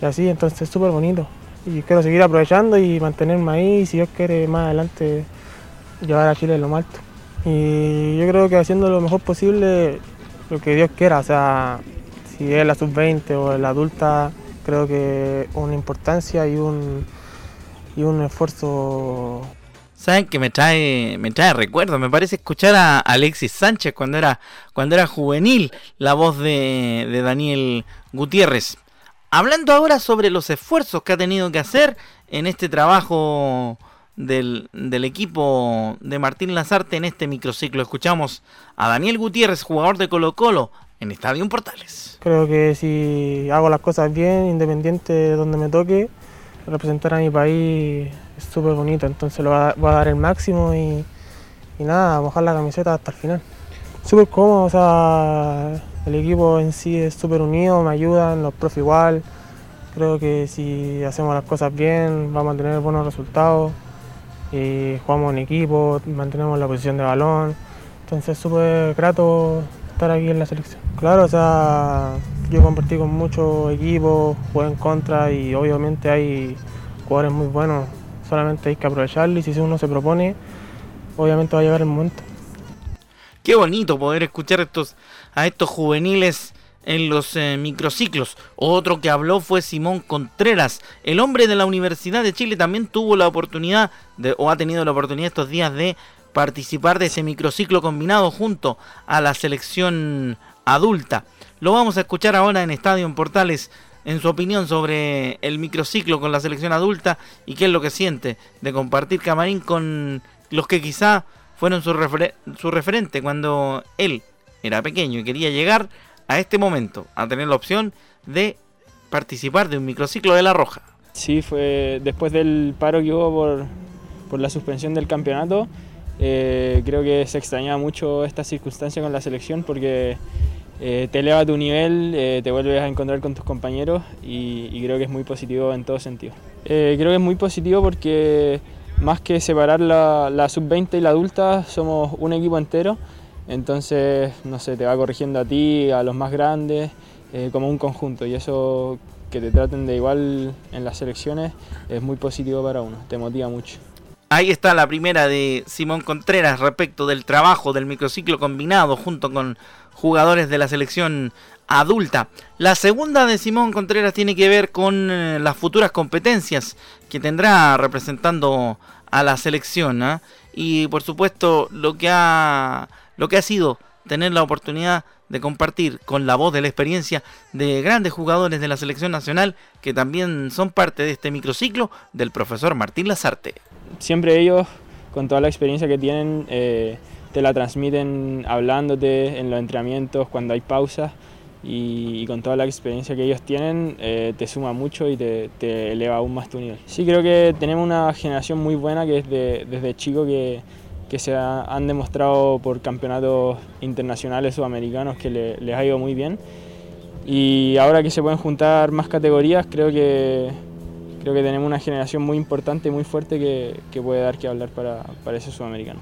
y 0.00 0.04
así, 0.04 0.28
entonces 0.28 0.62
es 0.62 0.68
súper 0.68 0.90
bonito. 0.90 1.26
Y 1.64 1.82
quiero 1.82 2.02
seguir 2.02 2.22
aprovechando 2.22 2.78
y 2.78 3.00
mantenerme 3.00 3.52
ahí 3.52 3.74
y 3.80 3.86
si 3.86 3.96
Dios 3.96 4.08
quiere 4.16 4.46
más 4.46 4.66
adelante 4.66 5.24
llevar 6.00 6.28
a 6.28 6.34
Chile 6.34 6.58
lo 6.58 6.74
alto. 6.74 6.98
Y 7.44 8.18
yo 8.18 8.28
creo 8.28 8.48
que 8.48 8.56
haciendo 8.56 8.88
lo 8.90 9.00
mejor 9.00 9.20
posible 9.20 10.00
lo 10.50 10.60
que 10.60 10.74
Dios 10.74 10.90
quiera, 10.96 11.18
o 11.18 11.22
sea, 11.22 11.80
si 12.36 12.52
es 12.52 12.66
la 12.66 12.74
sub-20 12.74 13.30
o 13.32 13.58
la 13.58 13.70
adulta, 13.70 14.30
creo 14.64 14.86
que 14.86 15.48
una 15.54 15.74
importancia 15.74 16.46
y 16.46 16.56
un, 16.56 17.04
y 17.96 18.02
un 18.02 18.22
esfuerzo. 18.22 19.42
Saben 19.96 20.26
que 20.26 20.38
me 20.38 20.50
trae, 20.50 21.16
me 21.18 21.30
trae 21.30 21.54
recuerdo, 21.54 21.98
me 21.98 22.10
parece 22.10 22.36
escuchar 22.36 22.74
a 22.74 23.00
Alexis 23.00 23.50
Sánchez 23.50 23.94
cuando 23.94 24.18
era, 24.18 24.40
cuando 24.72 24.94
era 24.94 25.06
juvenil, 25.06 25.72
la 25.98 26.14
voz 26.14 26.38
de, 26.38 27.08
de 27.10 27.22
Daniel 27.22 27.84
Gutiérrez. 28.12 28.76
Hablando 29.30 29.72
ahora 29.72 29.98
sobre 29.98 30.30
los 30.30 30.50
esfuerzos 30.50 31.02
que 31.02 31.14
ha 31.14 31.16
tenido 31.16 31.50
que 31.50 31.58
hacer 31.58 31.96
en 32.28 32.46
este 32.46 32.68
trabajo 32.68 33.78
del, 34.16 34.68
del, 34.72 35.04
equipo 35.04 35.96
de 36.00 36.18
Martín 36.18 36.54
Lazarte 36.54 36.96
en 36.96 37.04
este 37.04 37.26
microciclo. 37.26 37.82
Escuchamos 37.82 38.42
a 38.76 38.88
Daniel 38.88 39.18
Gutiérrez, 39.18 39.62
jugador 39.62 39.98
de 39.98 40.08
Colo 40.08 40.34
Colo, 40.34 40.70
en 41.00 41.10
Estadio 41.10 41.46
Portales. 41.48 42.18
Creo 42.20 42.46
que 42.46 42.74
si 42.74 43.48
hago 43.50 43.68
las 43.68 43.80
cosas 43.80 44.12
bien, 44.12 44.46
independiente 44.46 45.12
de 45.12 45.36
donde 45.36 45.58
me 45.58 45.68
toque, 45.68 46.08
representar 46.66 47.14
a 47.14 47.18
mi 47.18 47.30
país 47.30 48.08
es 48.36 48.44
súper 48.44 48.74
bonito, 48.74 49.06
entonces 49.06 49.44
lo 49.44 49.50
voy 49.50 49.90
a, 49.90 49.94
dar 49.94 50.08
el 50.08 50.16
máximo 50.16 50.74
y, 50.74 51.04
y 51.78 51.84
nada, 51.84 52.20
mojar 52.20 52.42
la 52.42 52.54
camiseta 52.54 52.94
hasta 52.94 53.10
el 53.10 53.16
final. 53.16 53.42
Súper 54.04 54.28
cómodo, 54.28 54.64
o 54.64 54.70
sea, 54.70 55.82
el 56.06 56.14
equipo 56.14 56.60
en 56.60 56.72
sí 56.72 56.96
es 56.96 57.14
súper 57.14 57.42
unido, 57.42 57.82
me 57.82 57.90
ayudan, 57.90 58.42
los 58.42 58.54
profes 58.54 58.78
igual. 58.78 59.22
Creo 59.94 60.18
que 60.18 60.46
si 60.46 61.02
hacemos 61.02 61.34
las 61.34 61.44
cosas 61.44 61.74
bien, 61.74 62.32
vamos 62.32 62.54
a 62.54 62.56
tener 62.56 62.78
buenos 62.80 63.04
resultados 63.04 63.72
y 64.52 64.98
jugamos 65.04 65.32
en 65.32 65.38
equipo, 65.38 66.00
mantenemos 66.06 66.58
la 66.58 66.66
posición 66.66 66.96
de 66.96 67.04
balón. 67.04 67.56
Entonces 68.04 68.30
es 68.30 68.38
súper 68.38 68.94
grato 68.94 69.62
estar 69.92 70.10
aquí 70.10 70.30
en 70.30 70.38
la 70.38 70.46
selección. 70.46 70.80
Claro, 70.96 71.24
o 71.24 71.28
sea, 71.28 72.12
yo 72.50 72.62
compartí 72.62 72.96
con 72.96 73.12
muchos 73.12 73.72
equipos, 73.72 74.36
jugué 74.52 74.66
en 74.68 74.74
contra 74.76 75.32
y 75.32 75.54
obviamente 75.54 76.08
hay 76.08 76.56
jugadores 77.08 77.32
muy 77.32 77.48
buenos, 77.48 77.86
solamente 78.28 78.68
hay 78.68 78.76
que 78.76 78.86
aprovecharlo 78.86 79.38
y 79.38 79.42
si 79.42 79.58
uno 79.58 79.78
se 79.78 79.88
propone, 79.88 80.34
obviamente 81.16 81.56
va 81.56 81.60
a 81.60 81.64
llegar 81.64 81.80
el 81.80 81.86
momento. 81.86 82.22
Qué 83.42 83.54
bonito 83.54 83.98
poder 83.98 84.24
escuchar 84.24 84.68
a 85.34 85.46
estos 85.46 85.70
juveniles 85.70 86.52
en 86.84 87.08
los 87.08 87.36
eh, 87.36 87.56
microciclos. 87.58 88.36
Otro 88.56 89.00
que 89.00 89.10
habló 89.10 89.40
fue 89.40 89.60
Simón 89.60 90.00
Contreras. 90.00 90.80
El 91.04 91.20
hombre 91.20 91.46
de 91.46 91.56
la 91.56 91.66
Universidad 91.66 92.22
de 92.22 92.32
Chile 92.32 92.56
también 92.56 92.86
tuvo 92.86 93.16
la 93.16 93.28
oportunidad, 93.28 93.90
o 94.38 94.50
ha 94.50 94.56
tenido 94.56 94.84
la 94.84 94.92
oportunidad 94.92 95.26
estos 95.26 95.48
días 95.48 95.72
de 95.74 95.96
participar 96.32 96.98
de 96.98 97.06
ese 97.06 97.22
microciclo 97.22 97.82
combinado 97.82 98.30
junto 98.30 98.78
a 99.06 99.20
la 99.20 99.34
selección 99.34 100.38
adulta. 100.64 101.24
Lo 101.60 101.72
vamos 101.72 101.96
a 101.96 102.00
escuchar 102.00 102.36
ahora 102.36 102.62
en 102.62 102.70
Estadio 102.70 103.06
en 103.06 103.14
Portales 103.14 103.70
en 104.06 104.20
su 104.20 104.28
opinión 104.28 104.66
sobre 104.68 105.38
el 105.42 105.58
microciclo 105.58 106.20
con 106.20 106.32
la 106.32 106.40
selección 106.40 106.72
adulta 106.72 107.18
y 107.44 107.54
qué 107.54 107.66
es 107.66 107.70
lo 107.70 107.80
que 107.82 107.90
siente 107.90 108.38
de 108.62 108.72
compartir 108.72 109.20
camarín 109.20 109.60
con 109.60 110.22
los 110.50 110.66
que 110.68 110.80
quizá 110.80 111.24
fueron 111.56 111.82
su, 111.82 111.92
referente 111.92 113.20
cuando 113.20 113.82
él 113.98 114.22
era 114.62 114.80
pequeño 114.80 115.18
y 115.18 115.24
quería 115.24 115.50
llegar 115.50 115.88
a 116.28 116.38
este 116.38 116.56
momento 116.56 117.06
a 117.16 117.26
tener 117.26 117.48
la 117.48 117.56
opción 117.56 117.92
de 118.26 118.56
participar 119.10 119.68
de 119.68 119.78
un 119.78 119.84
microciclo 119.84 120.34
de 120.34 120.42
La 120.42 120.52
Roja. 120.52 120.82
Sí, 121.12 121.42
fue 121.42 122.00
después 122.02 122.32
del 122.32 122.74
paro 122.78 123.02
que 123.02 123.12
hubo 123.12 123.30
por, 123.30 123.66
por 124.30 124.38
la 124.40 124.50
suspensión 124.50 124.94
del 124.94 125.08
campeonato. 125.08 125.66
Eh, 126.20 126.82
creo 126.84 127.02
que 127.02 127.26
se 127.26 127.38
extrañaba 127.38 127.78
mucho 127.78 128.24
esta 128.24 128.44
circunstancia 128.44 129.02
con 129.02 129.12
la 129.12 129.20
selección 129.20 129.64
porque 129.64 130.16
eh, 130.80 131.08
te 131.10 131.20
eleva 131.20 131.44
tu 131.46 131.56
nivel, 131.56 132.12
eh, 132.14 132.40
te 132.42 132.50
vuelves 132.50 132.80
a 132.80 132.86
encontrar 132.86 133.20
con 133.20 133.34
tus 133.34 133.44
compañeros 133.44 134.02
y, 134.22 134.68
y, 134.72 134.82
creo 134.84 134.98
que 134.98 135.04
es 135.04 135.10
muy 135.10 135.24
positivo 135.24 135.72
en 135.72 135.84
todo 135.84 135.98
sentido. 135.98 136.34
creo 136.64 136.96
que 136.96 137.14
es 137.14 137.20
muy 137.20 137.36
positivo 137.36 137.82
porque 137.82 138.60
más 139.00 139.20
que 139.20 139.40
separar 139.40 139.80
la, 139.80 140.30
la 140.30 140.48
sub-20 140.48 140.98
y 140.98 141.00
la 141.00 141.10
adulta, 141.10 141.64
somos 141.64 142.12
un 142.18 142.32
equipo 142.32 142.58
entero 142.58 142.98
entonces, 143.48 144.32
no 144.44 144.58
sé, 144.58 144.76
te 144.76 144.84
va 144.84 144.96
corrigiendo 144.96 145.38
a 145.38 145.44
ti, 145.44 145.90
a 145.90 146.02
los 146.02 146.14
más 146.14 146.32
grandes, 146.32 146.90
eh, 147.32 147.50
como 147.52 147.68
un 147.68 147.78
conjunto. 147.78 148.26
Y 148.26 148.34
eso 148.34 148.98
que 149.30 149.40
te 149.40 149.50
traten 149.50 149.86
de 149.86 149.96
igual 149.96 150.54
en 150.72 150.84
las 150.84 150.98
selecciones 150.98 151.52
es 151.88 152.02
muy 152.02 152.16
positivo 152.16 152.62
para 152.62 152.82
uno, 152.82 152.96
te 153.08 153.18
motiva 153.18 153.48
mucho. 153.48 153.78
Ahí 154.28 154.50
está 154.50 154.74
la 154.74 154.88
primera 154.88 155.28
de 155.28 155.62
Simón 155.68 156.00
Contreras 156.00 156.58
respecto 156.58 157.06
del 157.06 157.24
trabajo 157.24 157.72
del 157.72 157.86
microciclo 157.86 158.40
combinado 158.40 158.96
junto 158.96 159.32
con 159.32 159.56
jugadores 159.92 160.48
de 160.48 160.58
la 160.58 160.66
selección 160.66 161.32
adulta. 161.68 162.26
La 162.58 162.74
segunda 162.74 163.24
de 163.26 163.38
Simón 163.38 163.72
Contreras 163.72 164.14
tiene 164.14 164.34
que 164.34 164.48
ver 164.48 164.72
con 164.72 165.12
eh, 165.12 165.38
las 165.38 165.56
futuras 165.56 165.92
competencias 165.92 166.76
que 167.08 167.20
tendrá 167.20 167.76
representando 167.76 168.80
a 169.12 169.22
la 169.22 169.36
selección. 169.36 170.02
¿ah? 170.02 170.20
Y 170.52 170.88
por 170.88 171.04
supuesto 171.04 171.68
lo 171.70 171.96
que 171.96 172.08
ha 172.10 172.88
lo 173.16 173.28
que 173.28 173.36
ha 173.36 173.42
sido 173.42 173.78
tener 174.08 174.32
la 174.32 174.42
oportunidad 174.42 175.04
de 175.28 175.40
compartir 175.40 175.98
con 176.04 176.26
la 176.26 176.36
voz 176.36 176.52
de 176.52 176.60
la 176.60 176.68
experiencia 176.68 177.22
de 177.52 177.82
grandes 177.82 178.12
jugadores 178.12 178.60
de 178.60 178.68
la 178.68 178.76
selección 178.76 179.12
nacional 179.12 179.56
que 179.80 179.94
también 179.94 180.50
son 180.50 180.70
parte 180.70 181.02
de 181.02 181.12
este 181.12 181.30
microciclo 181.30 181.90
del 182.12 182.30
profesor 182.30 182.74
Martín 182.74 183.08
Lazarte. 183.08 183.54
Siempre 183.98 184.40
ellos, 184.40 184.66
con 185.12 185.28
toda 185.28 185.40
la 185.40 185.48
experiencia 185.48 185.88
que 185.88 185.98
tienen, 185.98 186.46
eh, 186.48 186.98
te 187.32 187.42
la 187.42 187.52
transmiten 187.52 188.44
hablándote 188.48 189.38
en 189.38 189.50
los 189.50 189.58
entrenamientos, 189.58 190.28
cuando 190.28 190.54
hay 190.54 190.60
pausas, 190.60 191.12
y, 191.62 192.26
con 192.26 192.42
toda 192.42 192.56
la 192.56 192.64
experiencia 192.64 193.16
que 193.16 193.24
ellos 193.24 193.42
tienen, 193.42 193.96
eh, 193.98 194.34
te 194.36 194.46
suma 194.46 194.72
mucho 194.72 195.08
y 195.08 195.16
te, 195.16 195.50
eleva 195.92 196.16
aún 196.16 196.32
más 196.34 196.48
tu 196.48 196.60
nivel. 196.60 196.78
Sí, 196.86 197.04
creo 197.04 197.22
que 197.22 197.54
tenemos 197.58 197.84
una 197.84 198.12
generación 198.14 198.58
muy 198.58 198.76
buena 198.76 199.04
que 199.04 199.18
es 199.18 199.28
de, 199.28 199.66
desde 199.68 199.94
chico 199.96 200.24
que 200.24 200.60
que 201.08 201.18
se 201.18 201.36
han 201.36 201.86
demostrado 201.86 202.58
por 202.58 202.80
campeonatos 202.80 203.58
internacionales 203.80 204.54
sudamericanos 204.54 205.16
que 205.16 205.30
les 205.30 205.74
ha 205.74 205.84
ido 205.84 205.98
muy 205.98 206.14
bien. 206.14 206.38
Y 207.24 207.76
ahora 207.78 208.02
que 208.02 208.10
se 208.10 208.22
pueden 208.22 208.38
juntar 208.38 208.92
más 208.92 209.08
categorías, 209.08 209.66
creo 209.68 209.90
que, 209.90 210.50
creo 211.20 211.34
que 211.34 211.42
tenemos 211.42 211.66
una 211.66 211.78
generación 211.78 212.22
muy 212.22 212.36
importante 212.36 212.90
muy 212.90 213.04
fuerte 213.04 213.38
que, 213.38 213.80
que 213.90 214.00
puede 214.00 214.20
dar 214.20 214.38
que 214.38 214.48
hablar 214.48 214.68
para, 214.68 215.04
para 215.24 215.36
ese 215.36 215.50
sudamericano. 215.50 216.00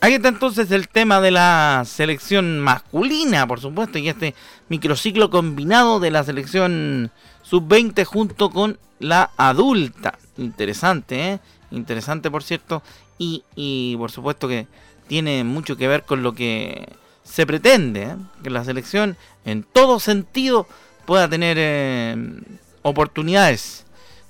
Ahí 0.00 0.14
está 0.14 0.28
entonces 0.28 0.70
el 0.70 0.88
tema 0.88 1.20
de 1.20 1.30
la 1.30 1.82
selección 1.86 2.60
masculina, 2.60 3.46
por 3.46 3.60
supuesto, 3.60 3.98
y 3.98 4.08
este 4.08 4.34
microciclo 4.68 5.30
combinado 5.30 6.00
de 6.00 6.10
la 6.10 6.22
selección 6.22 7.10
sub-20 7.42 8.04
junto 8.04 8.50
con 8.50 8.78
la 8.98 9.30
adulta. 9.36 10.18
Interesante, 10.36 11.32
¿eh? 11.32 11.38
Interesante, 11.70 12.30
por 12.30 12.42
cierto 12.42 12.82
y, 13.18 13.96
por 13.96 14.10
supuesto 14.10 14.48
que 14.48 14.66
tiene 15.08 15.44
mucho 15.44 15.76
que 15.76 15.88
ver 15.88 16.02
con 16.02 16.22
lo 16.22 16.34
que 16.34 16.88
se 17.24 17.46
pretende, 17.46 18.02
¿eh? 18.02 18.16
que 18.42 18.50
la 18.50 18.64
selección 18.64 19.16
en 19.44 19.62
todo 19.62 20.00
sentido 20.00 20.66
pueda 21.06 21.28
tener 21.28 21.56
eh, 21.58 22.16
oportunidades 22.82 23.84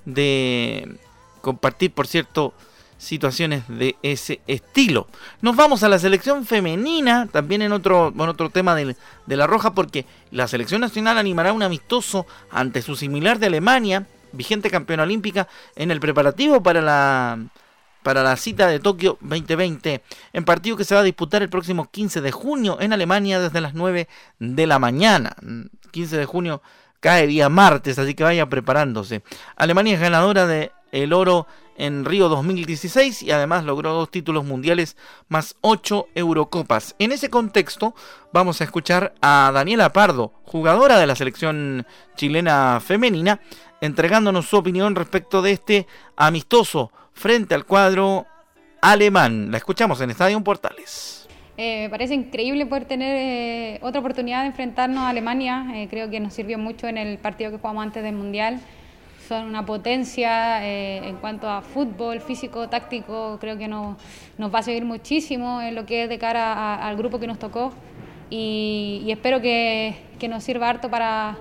de 0.04 0.96
compartir, 1.40 1.92
por 1.92 2.06
cierto, 2.06 2.54
situaciones 2.98 3.64
de 3.68 3.96
ese 4.02 4.40
estilo. 4.46 5.06
Nos 5.42 5.56
vamos 5.56 5.82
a 5.82 5.88
la 5.88 5.98
selección 5.98 6.46
femenina, 6.46 7.28
también 7.30 7.62
en 7.62 7.72
otro, 7.72 8.12
en 8.14 8.20
otro 8.20 8.50
tema 8.50 8.74
de, 8.74 8.96
de 9.26 9.36
la 9.36 9.46
Roja, 9.46 9.74
porque 9.74 10.06
la 10.30 10.48
selección 10.48 10.80
nacional 10.80 11.18
animará 11.18 11.52
un 11.52 11.62
amistoso 11.62 12.26
ante 12.50 12.82
su 12.82 12.96
similar 12.96 13.38
de 13.38 13.46
Alemania, 13.46 14.06
vigente 14.32 14.70
campeona 14.70 15.02
olímpica, 15.02 15.48
en 15.74 15.90
el 15.90 16.00
preparativo 16.00 16.62
para 16.62 16.80
la 16.80 17.38
para 18.06 18.22
la 18.22 18.36
cita 18.36 18.68
de 18.68 18.78
Tokio 18.78 19.18
2020, 19.20 20.00
en 20.32 20.44
partido 20.44 20.76
que 20.76 20.84
se 20.84 20.94
va 20.94 21.00
a 21.00 21.02
disputar 21.02 21.42
el 21.42 21.48
próximo 21.48 21.90
15 21.90 22.20
de 22.20 22.30
junio 22.30 22.80
en 22.80 22.92
Alemania 22.92 23.40
desde 23.40 23.60
las 23.60 23.74
9 23.74 24.06
de 24.38 24.66
la 24.68 24.78
mañana. 24.78 25.34
15 25.90 26.16
de 26.16 26.24
junio 26.24 26.62
cae 27.00 27.26
día 27.26 27.48
martes, 27.48 27.98
así 27.98 28.14
que 28.14 28.22
vaya 28.22 28.48
preparándose. 28.48 29.24
Alemania 29.56 29.94
es 29.94 30.00
ganadora 30.00 30.46
de 30.46 30.70
el 30.92 31.12
oro 31.12 31.48
en 31.76 32.04
Río 32.04 32.28
2016 32.28 33.24
y 33.24 33.32
además 33.32 33.64
logró 33.64 33.92
dos 33.92 34.08
títulos 34.08 34.44
mundiales 34.44 34.96
más 35.28 35.56
ocho 35.60 36.06
Eurocopas. 36.14 36.94
En 37.00 37.10
ese 37.10 37.28
contexto 37.28 37.96
vamos 38.32 38.60
a 38.60 38.64
escuchar 38.64 39.14
a 39.20 39.50
Daniela 39.52 39.92
Pardo, 39.92 40.32
jugadora 40.44 41.00
de 41.00 41.08
la 41.08 41.16
selección 41.16 41.84
chilena 42.14 42.78
femenina, 42.80 43.40
entregándonos 43.80 44.46
su 44.46 44.58
opinión 44.58 44.94
respecto 44.94 45.42
de 45.42 45.50
este 45.50 45.86
amistoso 46.16 46.92
frente 47.16 47.54
al 47.54 47.64
cuadro 47.64 48.26
alemán. 48.80 49.50
La 49.50 49.56
escuchamos 49.56 50.00
en 50.00 50.10
Estadio 50.10 50.38
Portales. 50.44 51.26
Eh, 51.56 51.84
me 51.84 51.90
parece 51.90 52.14
increíble 52.14 52.66
poder 52.66 52.84
tener 52.84 53.16
eh, 53.16 53.78
otra 53.82 54.00
oportunidad 54.00 54.42
de 54.42 54.48
enfrentarnos 54.48 54.98
a 54.98 55.08
Alemania. 55.08 55.66
Eh, 55.74 55.88
creo 55.88 56.10
que 56.10 56.20
nos 56.20 56.34
sirvió 56.34 56.58
mucho 56.58 56.86
en 56.86 56.98
el 56.98 57.18
partido 57.18 57.50
que 57.50 57.56
jugamos 57.56 57.82
antes 57.82 58.02
del 58.02 58.14
Mundial 58.14 58.60
son 59.26 59.46
una 59.46 59.66
potencia 59.66 60.64
en 60.64 61.16
cuanto 61.16 61.50
a 61.50 61.60
fútbol, 61.60 62.20
físico, 62.20 62.68
táctico, 62.68 63.38
creo 63.40 63.58
que 63.58 63.66
nos, 63.66 63.96
va 64.40 64.60
a 64.60 64.62
seguir 64.62 64.84
muchísimo 64.84 65.60
en 65.60 65.74
lo 65.74 65.84
que 65.84 66.04
es 66.04 66.08
de 66.08 66.16
cara 66.16 66.76
al 66.76 66.96
grupo 66.96 67.18
que 67.18 67.26
nos 67.26 67.40
tocó 67.40 67.72
y, 68.30 69.04
espero 69.08 69.40
que, 69.40 69.96
nos 70.28 70.44
sirva 70.44 70.68
harto 70.68 70.88
para, 70.90 71.36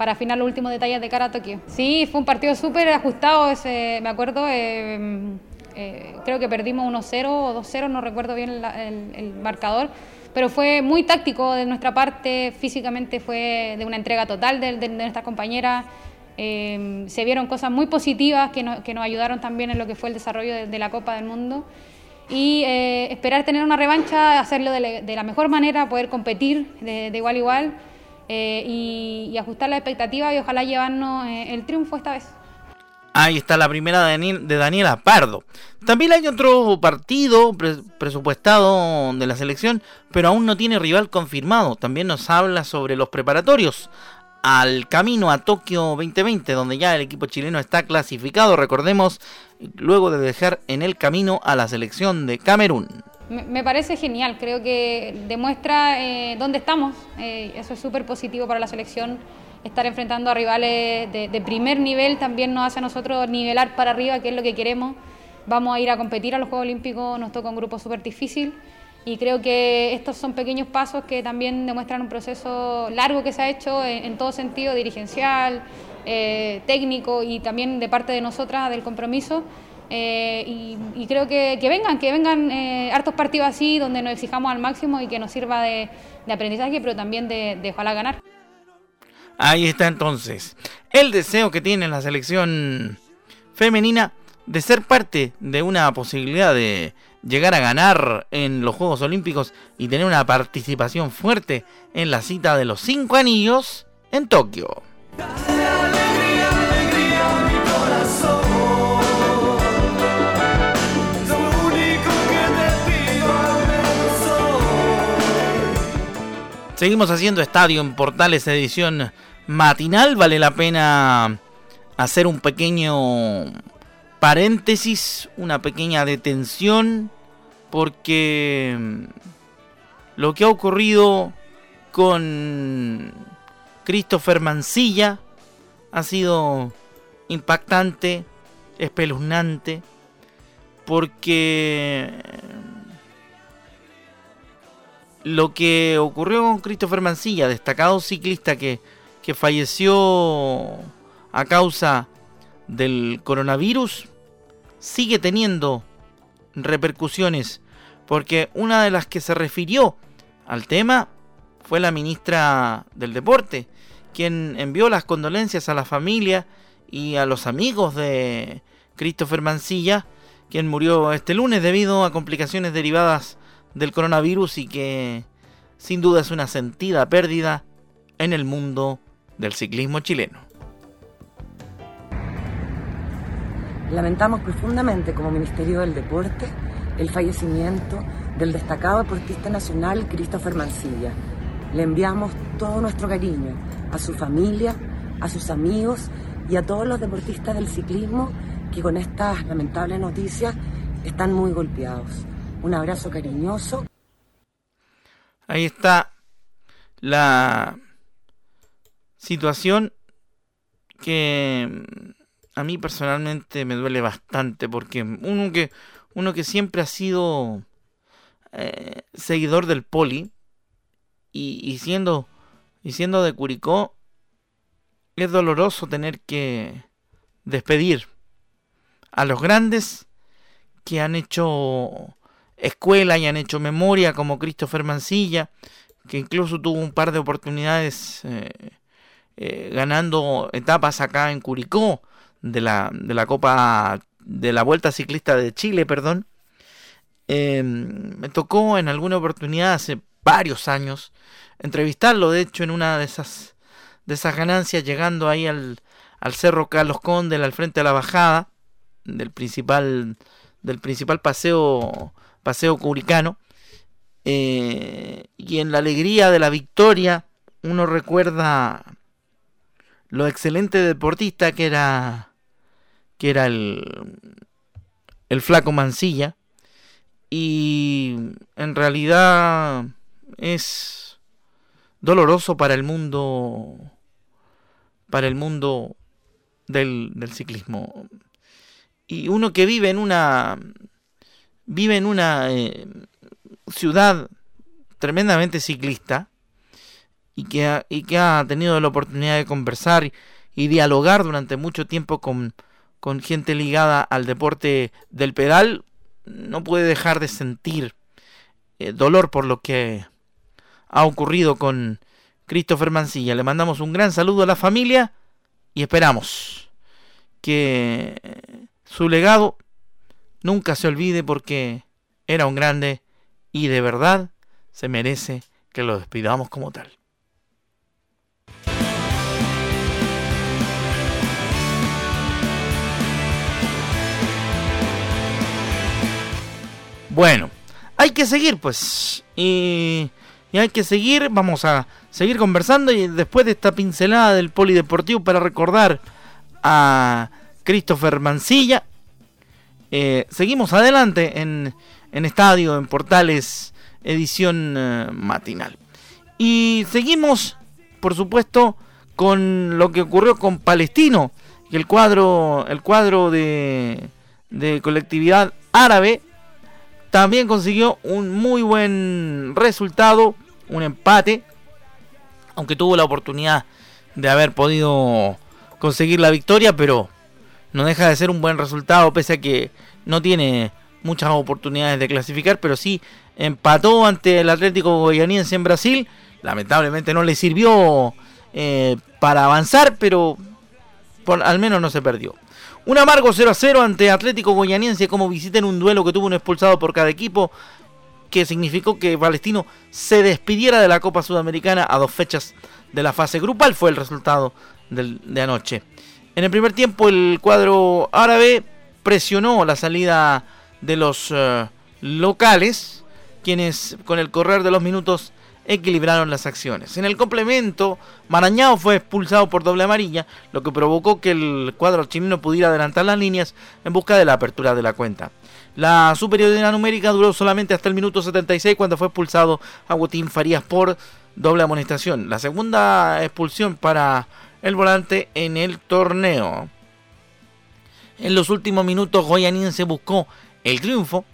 para 0.00 0.12
afinar 0.12 0.38
los 0.38 0.46
últimos 0.46 0.72
detalles 0.72 0.98
de 1.02 1.10
cara 1.10 1.26
a 1.26 1.30
Tokio. 1.30 1.60
Sí, 1.66 2.08
fue 2.10 2.20
un 2.20 2.24
partido 2.24 2.54
súper 2.54 2.88
ajustado, 2.88 3.50
ese, 3.50 4.00
me 4.02 4.08
acuerdo, 4.08 4.48
eh, 4.48 4.98
eh, 5.76 6.14
creo 6.24 6.38
que 6.38 6.48
perdimos 6.48 6.90
1-0 6.90 7.26
o 7.28 7.60
2-0, 7.60 7.90
no 7.90 8.00
recuerdo 8.00 8.34
bien 8.34 8.64
el, 8.64 9.14
el 9.14 9.34
marcador 9.34 9.90
pero 10.32 10.48
fue 10.48 10.80
muy 10.80 11.02
táctico 11.02 11.54
de 11.54 11.66
nuestra 11.66 11.92
parte, 11.92 12.54
físicamente 12.56 13.18
fue 13.18 13.74
de 13.76 13.84
una 13.84 13.96
entrega 13.96 14.26
total 14.26 14.60
de, 14.60 14.76
de, 14.76 14.88
de 14.88 14.88
nuestras 14.88 15.24
compañeras, 15.24 15.84
Em, 16.42 17.06
se 17.10 17.26
vieron 17.26 17.48
cosas 17.48 17.70
muy 17.70 17.84
positivas 17.84 18.50
que, 18.50 18.64
que, 18.82 18.94
nos 18.94 19.04
ayudaron 19.04 19.42
también 19.42 19.70
en 19.70 19.76
lo 19.76 19.86
que 19.86 19.94
fue 19.94 20.08
el 20.08 20.14
desarrollo 20.14 20.66
de, 20.66 20.78
la 20.78 20.88
Copa 20.88 21.14
del 21.16 21.26
Mundo. 21.26 21.66
Y 22.30 22.62
eh, 22.64 23.12
esperar 23.12 23.44
tener 23.44 23.62
una 23.62 23.76
revancha, 23.76 24.40
hacerlo 24.40 24.70
de, 24.70 25.02
la 25.14 25.22
mejor 25.22 25.50
manera, 25.50 25.90
poder 25.90 26.08
competir 26.08 26.68
de, 26.80 27.10
igual 27.14 27.34
a 27.34 27.38
igual 27.38 27.74
eh, 28.32 28.62
y, 28.64 29.36
ajustar 29.38 29.68
la 29.70 29.76
expectativa 29.76 30.32
y 30.32 30.38
ojalá 30.38 30.62
llevarnos 30.62 31.26
eh, 31.26 31.52
el 31.52 31.66
triunfo 31.66 31.96
esta 31.96 32.12
vez. 32.12 32.28
Ahí 33.12 33.36
está 33.36 33.56
la 33.56 33.68
primera 33.68 34.06
de 34.06 34.56
Daniela 34.56 34.98
Pardo. 34.98 35.42
También 35.84 36.12
hay 36.12 36.28
otro 36.28 36.78
partido 36.80 37.52
presupuestado 37.98 39.12
de 39.14 39.26
la 39.26 39.34
selección, 39.34 39.82
pero 40.12 40.28
aún 40.28 40.46
no 40.46 40.56
tiene 40.56 40.78
rival 40.78 41.10
confirmado. 41.10 41.74
También 41.74 42.06
nos 42.06 42.30
habla 42.30 42.62
sobre 42.62 42.94
los 42.94 43.08
preparatorios 43.08 43.90
al 44.44 44.86
camino 44.86 45.32
a 45.32 45.38
Tokio 45.38 45.82
2020, 45.96 46.52
donde 46.52 46.78
ya 46.78 46.94
el 46.94 47.00
equipo 47.00 47.26
chileno 47.26 47.58
está 47.58 47.82
clasificado, 47.82 48.54
recordemos, 48.54 49.20
luego 49.74 50.12
de 50.12 50.18
dejar 50.18 50.60
en 50.68 50.82
el 50.82 50.96
camino 50.96 51.40
a 51.42 51.56
la 51.56 51.66
selección 51.66 52.28
de 52.28 52.38
Camerún. 52.38 53.02
Me 53.30 53.62
parece 53.62 53.96
genial, 53.96 54.38
creo 54.40 54.60
que 54.60 55.14
demuestra 55.28 56.02
eh, 56.04 56.34
dónde 56.36 56.58
estamos, 56.58 56.96
eh, 57.16 57.52
eso 57.54 57.74
es 57.74 57.78
súper 57.78 58.04
positivo 58.04 58.48
para 58.48 58.58
la 58.58 58.66
selección, 58.66 59.20
estar 59.62 59.86
enfrentando 59.86 60.32
a 60.32 60.34
rivales 60.34 61.12
de, 61.12 61.42
primer 61.46 61.78
nivel 61.78 62.18
también 62.18 62.52
nos 62.52 62.66
hace 62.66 62.80
a 62.80 62.82
nosotros 62.82 63.28
nivelar 63.28 63.76
para 63.76 63.92
arriba, 63.92 64.18
que 64.18 64.30
es 64.30 64.34
lo 64.34 64.42
que 64.42 64.56
queremos, 64.56 64.96
vamos 65.46 65.76
a 65.76 65.78
ir 65.78 65.90
a 65.90 65.96
competir 65.96 66.34
a 66.34 66.38
los 66.38 66.48
Juegos 66.48 66.64
Olímpicos, 66.64 67.20
nos 67.20 67.30
toca 67.30 67.48
un 67.48 67.54
grupo 67.54 67.78
súper 67.78 68.02
difícil 68.02 68.52
y 69.04 69.16
creo 69.16 69.40
que 69.40 69.94
estos 69.94 70.16
son 70.16 70.32
pequeños 70.32 70.66
pasos 70.66 71.04
que 71.04 71.22
también 71.22 71.66
demuestran 71.66 72.00
un 72.00 72.08
proceso 72.08 72.90
largo 72.90 73.22
que 73.22 73.32
se 73.32 73.42
ha 73.42 73.48
hecho 73.48 73.84
en, 73.84 74.18
todo 74.18 74.32
sentido, 74.32 74.74
dirigencial, 74.74 75.62
eh, 76.04 76.62
técnico 76.66 77.22
y 77.22 77.38
también 77.38 77.78
de 77.78 77.88
parte 77.88 78.12
de 78.12 78.22
nosotras 78.22 78.70
del 78.70 78.82
compromiso. 78.82 79.44
Eh, 79.90 80.76
y, 80.94 81.06
creo 81.06 81.26
que, 81.26 81.58
vengan, 81.60 81.98
que 81.98 82.12
vengan 82.12 82.50
eh, 82.50 82.92
hartos 82.92 83.14
partidos 83.14 83.48
así, 83.48 83.78
donde 83.78 84.02
nos 84.02 84.12
exijamos 84.12 84.52
al 84.52 84.60
máximo 84.60 85.00
y 85.00 85.08
que 85.08 85.18
nos 85.18 85.32
sirva 85.32 85.62
de, 85.62 85.90
aprendizaje, 86.28 86.80
pero 86.80 86.94
también 86.94 87.26
de, 87.26 87.58
de 87.60 87.70
ojalá 87.70 87.92
ganar. 87.92 88.22
Ahí 89.36 89.66
está 89.66 89.88
entonces 89.88 90.56
el 90.90 91.10
deseo 91.10 91.50
que 91.50 91.60
tiene 91.60 91.88
la 91.88 92.02
selección 92.02 92.98
femenina 93.54 94.12
de 94.46 94.60
ser 94.60 94.82
parte 94.82 95.32
de 95.40 95.62
una 95.62 95.92
posibilidad 95.92 96.54
de 96.54 96.94
llegar 97.22 97.54
a 97.54 97.60
ganar 97.60 98.26
en 98.30 98.62
los 98.62 98.74
Juegos 98.74 99.02
Olímpicos 99.02 99.52
y 99.78 99.88
tener 99.88 100.06
una 100.06 100.26
participación 100.26 101.10
fuerte 101.10 101.64
en 101.94 102.10
la 102.10 102.22
cita 102.22 102.56
de 102.56 102.64
los 102.64 102.80
cinco 102.80 103.16
anillos 103.16 103.86
en 104.10 104.28
Tokio. 104.28 104.82
Seguimos 116.80 117.10
haciendo 117.10 117.42
estadio 117.42 117.82
en 117.82 117.94
Portales 117.94 118.46
edición 118.46 119.12
matinal. 119.46 120.16
Vale 120.16 120.38
la 120.38 120.52
pena 120.52 121.38
hacer 121.98 122.26
un 122.26 122.40
pequeño 122.40 123.52
paréntesis, 124.18 125.28
una 125.36 125.60
pequeña 125.60 126.06
detención, 126.06 127.10
porque 127.68 128.74
mm, 128.80 129.04
lo 130.16 130.32
que 130.32 130.44
ha 130.44 130.48
ocurrido 130.48 131.34
con 131.92 133.12
Christopher 133.84 134.40
Mancilla 134.40 135.18
ha 135.92 136.02
sido 136.02 136.72
impactante, 137.28 138.24
espeluznante, 138.78 139.82
porque 140.86 142.10
lo 145.22 145.52
que 145.54 145.98
ocurrió 145.98 146.42
con 146.42 146.60
Christopher 146.60 147.00
Mancilla, 147.00 147.48
destacado 147.48 148.00
ciclista 148.00 148.56
que, 148.56 148.80
que 149.22 149.34
falleció 149.34 150.70
a 151.32 151.44
causa 151.44 152.08
del 152.68 153.20
coronavirus, 153.22 154.06
sigue 154.78 155.18
teniendo 155.18 155.82
repercusiones, 156.54 157.60
porque 158.06 158.50
una 158.54 158.82
de 158.82 158.90
las 158.90 159.06
que 159.06 159.20
se 159.20 159.34
refirió 159.34 159.96
al 160.46 160.66
tema 160.66 161.08
fue 161.62 161.80
la 161.80 161.90
ministra 161.90 162.86
del 162.94 163.12
Deporte, 163.12 163.68
quien 164.14 164.56
envió 164.58 164.88
las 164.88 165.04
condolencias 165.04 165.68
a 165.68 165.74
la 165.74 165.84
familia 165.84 166.46
y 166.90 167.16
a 167.16 167.26
los 167.26 167.46
amigos 167.46 167.94
de 167.94 168.62
Christopher 168.96 169.42
Mancilla, 169.42 170.06
quien 170.48 170.66
murió 170.66 171.12
este 171.12 171.34
lunes 171.34 171.62
debido 171.62 172.04
a 172.04 172.10
complicaciones 172.10 172.72
derivadas 172.72 173.38
del 173.74 173.92
coronavirus 173.92 174.58
y 174.58 174.66
que 174.66 175.24
sin 175.76 176.00
duda 176.00 176.20
es 176.20 176.30
una 176.30 176.46
sentida 176.46 177.08
pérdida 177.08 177.64
en 178.18 178.32
el 178.32 178.44
mundo 178.44 178.98
del 179.38 179.52
ciclismo 179.52 180.00
chileno. 180.00 180.38
Lamentamos 183.90 184.40
profundamente 184.40 185.14
como 185.14 185.30
Ministerio 185.30 185.80
del 185.80 185.94
Deporte 185.94 186.46
el 186.98 187.10
fallecimiento 187.10 187.98
del 188.38 188.52
destacado 188.52 189.02
deportista 189.02 189.48
nacional 189.48 190.06
Christopher 190.06 190.54
Mancilla. 190.54 191.12
Le 191.74 191.82
enviamos 191.82 192.30
todo 192.58 192.80
nuestro 192.80 193.08
cariño 193.08 193.56
a 193.90 193.98
su 193.98 194.12
familia, 194.14 194.74
a 195.20 195.28
sus 195.28 195.50
amigos 195.50 196.10
y 196.48 196.56
a 196.56 196.62
todos 196.62 196.86
los 196.86 197.00
deportistas 197.00 197.54
del 197.54 197.68
ciclismo 197.68 198.30
que 198.70 198.82
con 198.82 198.96
estas 198.96 199.44
lamentables 199.46 199.98
noticias 199.98 200.54
están 201.04 201.32
muy 201.32 201.52
golpeados. 201.52 202.26
Un 202.62 202.74
abrazo 202.74 203.10
cariñoso. 203.10 203.86
Ahí 205.46 205.64
está 205.64 206.12
la 207.00 207.78
situación 209.16 209.92
que 211.00 211.84
a 212.54 212.64
mí 212.64 212.76
personalmente 212.76 213.64
me 213.64 213.74
duele 213.74 214.00
bastante 214.00 214.68
porque 214.68 215.02
uno 215.02 215.52
que, 215.52 215.70
uno 216.14 216.34
que 216.34 216.44
siempre 216.44 216.82
ha 216.82 216.86
sido 216.86 217.62
eh, 218.52 219.02
seguidor 219.14 219.66
del 219.66 219.82
poli 219.82 220.30
y, 221.32 221.78
siendo, 221.78 222.28
y 222.82 222.92
siendo 222.92 223.22
de 223.22 223.32
Curicó, 223.32 223.94
es 225.16 225.30
doloroso 225.30 225.86
tener 225.86 226.20
que 226.20 226.84
despedir 227.44 228.08
a 229.10 229.24
los 229.24 229.40
grandes 229.40 230.06
que 230.84 231.00
han 231.00 231.14
hecho 231.14 232.16
escuela 232.60 233.18
y 233.18 233.26
han 233.26 233.36
hecho 233.36 233.60
memoria, 233.60 234.12
como 234.12 234.38
Christopher 234.38 234.84
Mancilla, 234.84 235.50
que 236.08 236.18
incluso 236.18 236.60
tuvo 236.60 236.78
un 236.78 236.92
par 236.92 237.12
de 237.12 237.18
oportunidades 237.18 238.24
eh, 238.24 238.50
eh, 239.36 239.70
ganando 239.72 240.50
etapas 240.52 241.00
acá 241.00 241.32
en 241.32 241.40
Curicó 241.40 242.02
de 242.42 242.60
la, 242.60 242.90
de 242.92 243.14
la 243.14 243.26
Copa 243.26 244.00
de 244.20 244.52
la 244.52 244.62
Vuelta 244.62 244.92
Ciclista 244.92 245.36
de 245.36 245.52
Chile, 245.52 245.86
perdón. 245.86 246.26
Em, 247.28 248.16
me 248.18 248.28
tocó 248.28 248.78
en 248.78 248.88
alguna 248.88 249.16
oportunidad 249.16 249.74
hace 249.74 250.00
varios 250.24 250.68
años 250.68 251.12
entrevistarlo, 251.60 252.30
de 252.30 252.40
hecho, 252.40 252.64
en 252.64 252.70
una 252.70 252.98
de 252.98 253.04
esas, 253.04 253.54
de 254.06 254.14
esas 254.14 254.36
ganancias, 254.36 254.84
llegando 254.84 255.28
ahí 255.28 255.46
al, 255.46 255.78
al 256.20 256.34
Cerro 256.34 256.68
Carlos 256.68 257.00
Conde, 257.00 257.36
al 257.36 257.52
frente 257.52 257.80
de 257.80 257.84
la 257.84 257.92
bajada. 257.92 258.48
del 259.04 259.30
principal 259.30 260.16
del 260.62 260.78
principal 260.78 261.20
paseo 261.20 262.12
paseo 262.42 262.76
curicano 262.76 263.38
eh, 264.24 265.24
y 265.36 265.58
en 265.58 265.72
la 265.72 265.78
alegría 265.78 266.30
de 266.30 266.38
la 266.38 266.50
victoria 266.50 267.26
uno 267.62 267.86
recuerda 267.86 268.84
lo 270.08 270.26
excelente 270.26 270.78
deportista 270.78 271.52
que 271.52 271.66
era 271.66 272.32
que 273.18 273.30
era 273.30 273.46
el 273.46 274.18
el 275.28 275.40
flaco 275.40 275.72
Mancilla 275.72 276.36
y 277.30 278.16
en 278.56 278.74
realidad 278.74 279.84
es 280.36 281.18
doloroso 282.00 282.56
para 282.56 282.74
el 282.74 282.82
mundo 282.82 283.78
para 285.08 285.26
el 285.26 285.34
mundo 285.34 285.96
del, 286.68 287.12
del 287.14 287.32
ciclismo. 287.32 288.08
Y 289.06 289.28
uno 289.28 289.52
que 289.52 289.66
vive 289.66 289.90
en 289.90 289.98
una 289.98 290.58
vive 291.70 291.96
en 291.96 292.04
una 292.04 292.50
eh, 292.50 292.88
ciudad 293.68 294.28
tremendamente 294.98 295.60
ciclista 295.60 296.28
y 297.36 297.44
que, 297.44 297.66
ha, 297.66 297.86
y 297.88 298.02
que 298.02 298.18
ha 298.18 298.44
tenido 298.46 298.80
la 298.80 298.88
oportunidad 298.88 299.36
de 299.36 299.46
conversar 299.46 300.04
y, 300.04 300.12
dialogar 300.66 301.22
durante 301.22 301.56
mucho 301.56 301.86
tiempo 301.86 302.20
con, 302.20 302.54
con 302.98 303.20
gente 303.20 303.54
ligada 303.54 304.02
al 304.02 304.26
deporte 304.26 304.92
del 305.10 305.32
pedal, 305.32 305.84
no 306.26 306.62
puede 306.64 306.84
dejar 306.84 307.18
de 307.18 307.28
sentir 307.28 307.94
eh, 308.78 308.92
dolor 308.92 309.30
por 309.30 309.46
lo 309.46 309.60
que 309.60 310.04
ha 310.88 311.04
ocurrido 311.06 311.54
con 311.56 312.00
Christopher 312.46 312.90
Mancilla. 312.90 313.36
Le 313.36 313.44
mandamos 313.44 313.80
un 313.80 313.92
gran 313.92 314.12
saludo 314.12 314.42
a 314.42 314.46
la 314.46 314.56
familia 314.56 315.12
y 315.72 315.82
esperamos 315.82 316.68
que 317.40 318.20
su 318.84 319.08
legado 319.08 319.56
nunca 320.42 320.74
se 320.74 320.88
olvide 320.88 321.22
porque 321.22 321.84
era 322.26 322.46
un 322.46 322.54
grande 322.54 323.02
y 323.52 323.68
de 323.68 323.80
verdad 323.80 324.30
se 324.72 324.88
merece 324.88 325.42
que 325.72 325.82
lo 325.82 325.98
despidamos 325.98 326.48
como 326.48 326.70
tal. 326.70 326.90
Bueno, 337.10 337.50
hay 337.96 338.10
que 338.10 338.24
seguir 338.24 338.58
pues. 338.58 339.24
Y, 339.34 340.10
y, 340.52 340.58
hay 340.58 340.68
que 340.68 340.84
seguir. 340.84 341.28
Vamos 341.28 341.64
a 341.64 341.86
seguir 342.10 342.38
conversando. 342.38 342.92
Y 342.92 343.08
después 343.08 343.44
de 343.44 343.52
esta 343.52 343.72
pincelada 343.72 344.34
del 344.34 344.50
polideportivo 344.50 345.22
para 345.22 345.40
recordar 345.40 346.00
a 346.62 347.30
Christopher 347.64 348.20
Mancilla. 348.20 348.84
Eh, 349.90 350.26
seguimos 350.30 350.72
adelante 350.72 351.40
en, 351.40 351.74
en 352.12 352.24
Estadio, 352.24 352.76
en 352.76 352.86
Portales, 352.86 353.74
edición 354.04 354.74
eh, 354.76 355.08
matinal. 355.12 355.76
Y 356.38 356.86
seguimos, 356.90 357.56
por 358.00 358.14
supuesto, 358.14 358.76
con 359.16 359.78
lo 359.78 359.92
que 359.92 360.02
ocurrió 360.02 360.36
con 360.36 360.58
Palestino, 360.58 361.32
y 361.70 361.76
el 361.76 361.86
cuadro, 361.86 362.66
el 362.68 362.82
cuadro 362.82 363.30
de, 363.30 364.08
de 364.50 364.80
colectividad 364.80 365.52
árabe 365.72 366.20
también 367.10 367.48
consiguió 367.48 367.98
un 368.02 368.30
muy 368.30 368.62
buen 368.62 369.52
resultado, 369.56 370.34
un 370.68 370.82
empate, 370.82 371.42
aunque 372.54 372.76
tuvo 372.76 372.96
la 372.96 373.04
oportunidad 373.04 373.64
de 374.14 374.28
haber 374.28 374.52
podido 374.52 375.36
conseguir 375.78 376.20
la 376.20 376.30
victoria, 376.30 376.74
pero 376.74 377.08
no 377.72 377.84
deja 377.84 378.08
de 378.08 378.16
ser 378.16 378.30
un 378.30 378.40
buen 378.40 378.58
resultado, 378.58 379.12
pese 379.12 379.34
a 379.34 379.40
que 379.40 379.70
no 380.04 380.20
tiene 380.20 380.72
muchas 381.02 381.30
oportunidades 381.30 381.98
de 381.98 382.08
clasificar, 382.08 382.60
pero 382.60 382.76
sí 382.76 383.00
empató 383.36 384.04
ante 384.04 384.40
el 384.40 384.50
Atlético 384.50 384.98
Goianiense 384.98 385.54
en 385.54 385.64
Brasil. 385.64 386.08
Lamentablemente 386.42 387.14
no 387.14 387.22
le 387.22 387.34
sirvió 387.34 388.14
eh, 388.52 388.96
para 389.20 389.44
avanzar, 389.44 389.96
pero 389.98 390.36
por, 391.24 391.42
al 391.42 391.58
menos 391.58 391.80
no 391.80 391.90
se 391.90 392.02
perdió. 392.02 392.34
Un 392.86 392.98
amargo 392.98 393.32
0 393.32 393.50
a 393.50 393.54
0 393.54 393.82
ante 393.82 394.10
Atlético 394.10 394.52
Goianiense 394.52 395.06
como 395.06 395.28
visita 395.28 395.58
en 395.58 395.64
un 395.64 395.78
duelo 395.78 396.04
que 396.04 396.12
tuvo 396.12 396.26
un 396.26 396.32
expulsado 396.32 396.78
por 396.78 396.92
cada 396.92 397.08
equipo, 397.08 397.50
que 398.30 398.46
significó 398.46 398.98
que 398.98 399.18
Palestino 399.18 399.66
se 399.90 400.22
despidiera 400.22 400.80
de 400.80 400.88
la 400.88 401.00
Copa 401.00 401.22
Sudamericana 401.22 401.86
a 401.88 401.98
dos 401.98 402.10
fechas 402.10 402.54
de 402.92 403.02
la 403.02 403.12
fase 403.12 403.38
grupal, 403.38 403.74
fue 403.74 403.90
el 403.90 403.96
resultado 403.96 404.52
del, 404.88 405.20
de 405.24 405.42
anoche. 405.42 405.82
En 406.36 406.44
el 406.44 406.50
primer 406.50 406.72
tiempo 406.72 407.08
el 407.08 407.38
cuadro 407.40 408.08
árabe 408.12 408.62
presionó 409.02 409.64
la 409.64 409.76
salida 409.76 410.44
de 410.80 410.96
los 410.96 411.30
uh, 411.30 411.66
locales, 412.00 413.04
quienes 413.42 413.96
con 414.04 414.18
el 414.18 414.30
correr 414.30 414.62
de 414.62 414.70
los 414.70 414.82
minutos 414.82 415.32
equilibraron 415.66 416.30
las 416.30 416.46
acciones. 416.46 416.96
En 416.96 417.04
el 417.04 417.16
complemento, 417.16 417.98
Marañao 418.28 418.76
fue 418.76 418.96
expulsado 418.96 419.48
por 419.48 419.62
doble 419.62 419.84
amarilla, 419.84 420.26
lo 420.52 420.62
que 420.62 420.72
provocó 420.72 421.20
que 421.20 421.32
el 421.32 421.74
cuadro 421.76 422.04
chileno 422.04 422.40
pudiera 422.40 422.68
adelantar 422.68 423.04
las 423.04 423.18
líneas 423.18 423.54
en 423.84 423.92
busca 423.92 424.16
de 424.16 424.24
la 424.24 424.32
apertura 424.34 424.74
de 424.74 424.82
la 424.82 424.94
cuenta. 424.94 425.30
La 425.76 426.14
superioridad 426.16 426.72
numérica 426.72 427.10
duró 427.10 427.32
solamente 427.32 427.74
hasta 427.74 427.88
el 427.88 427.94
minuto 427.94 428.22
76 428.22 428.74
cuando 428.76 428.96
fue 428.96 429.08
expulsado 429.08 429.60
Agustín 429.86 430.28
Farías 430.28 430.62
por 430.62 430.96
doble 431.36 431.62
amonestación. 431.62 432.28
La 432.28 432.38
segunda 432.38 433.22
expulsión 433.24 433.76
para 433.76 434.26
el 434.62 434.76
volante 434.76 435.28
en 435.34 435.56
el 435.56 435.78
torneo. 435.78 436.68
En 438.18 438.34
los 438.34 438.50
últimos 438.50 438.84
minutos 438.84 439.24
se 439.74 439.84
buscó 439.84 440.26
el 440.64 440.80
triunfo 440.80 441.24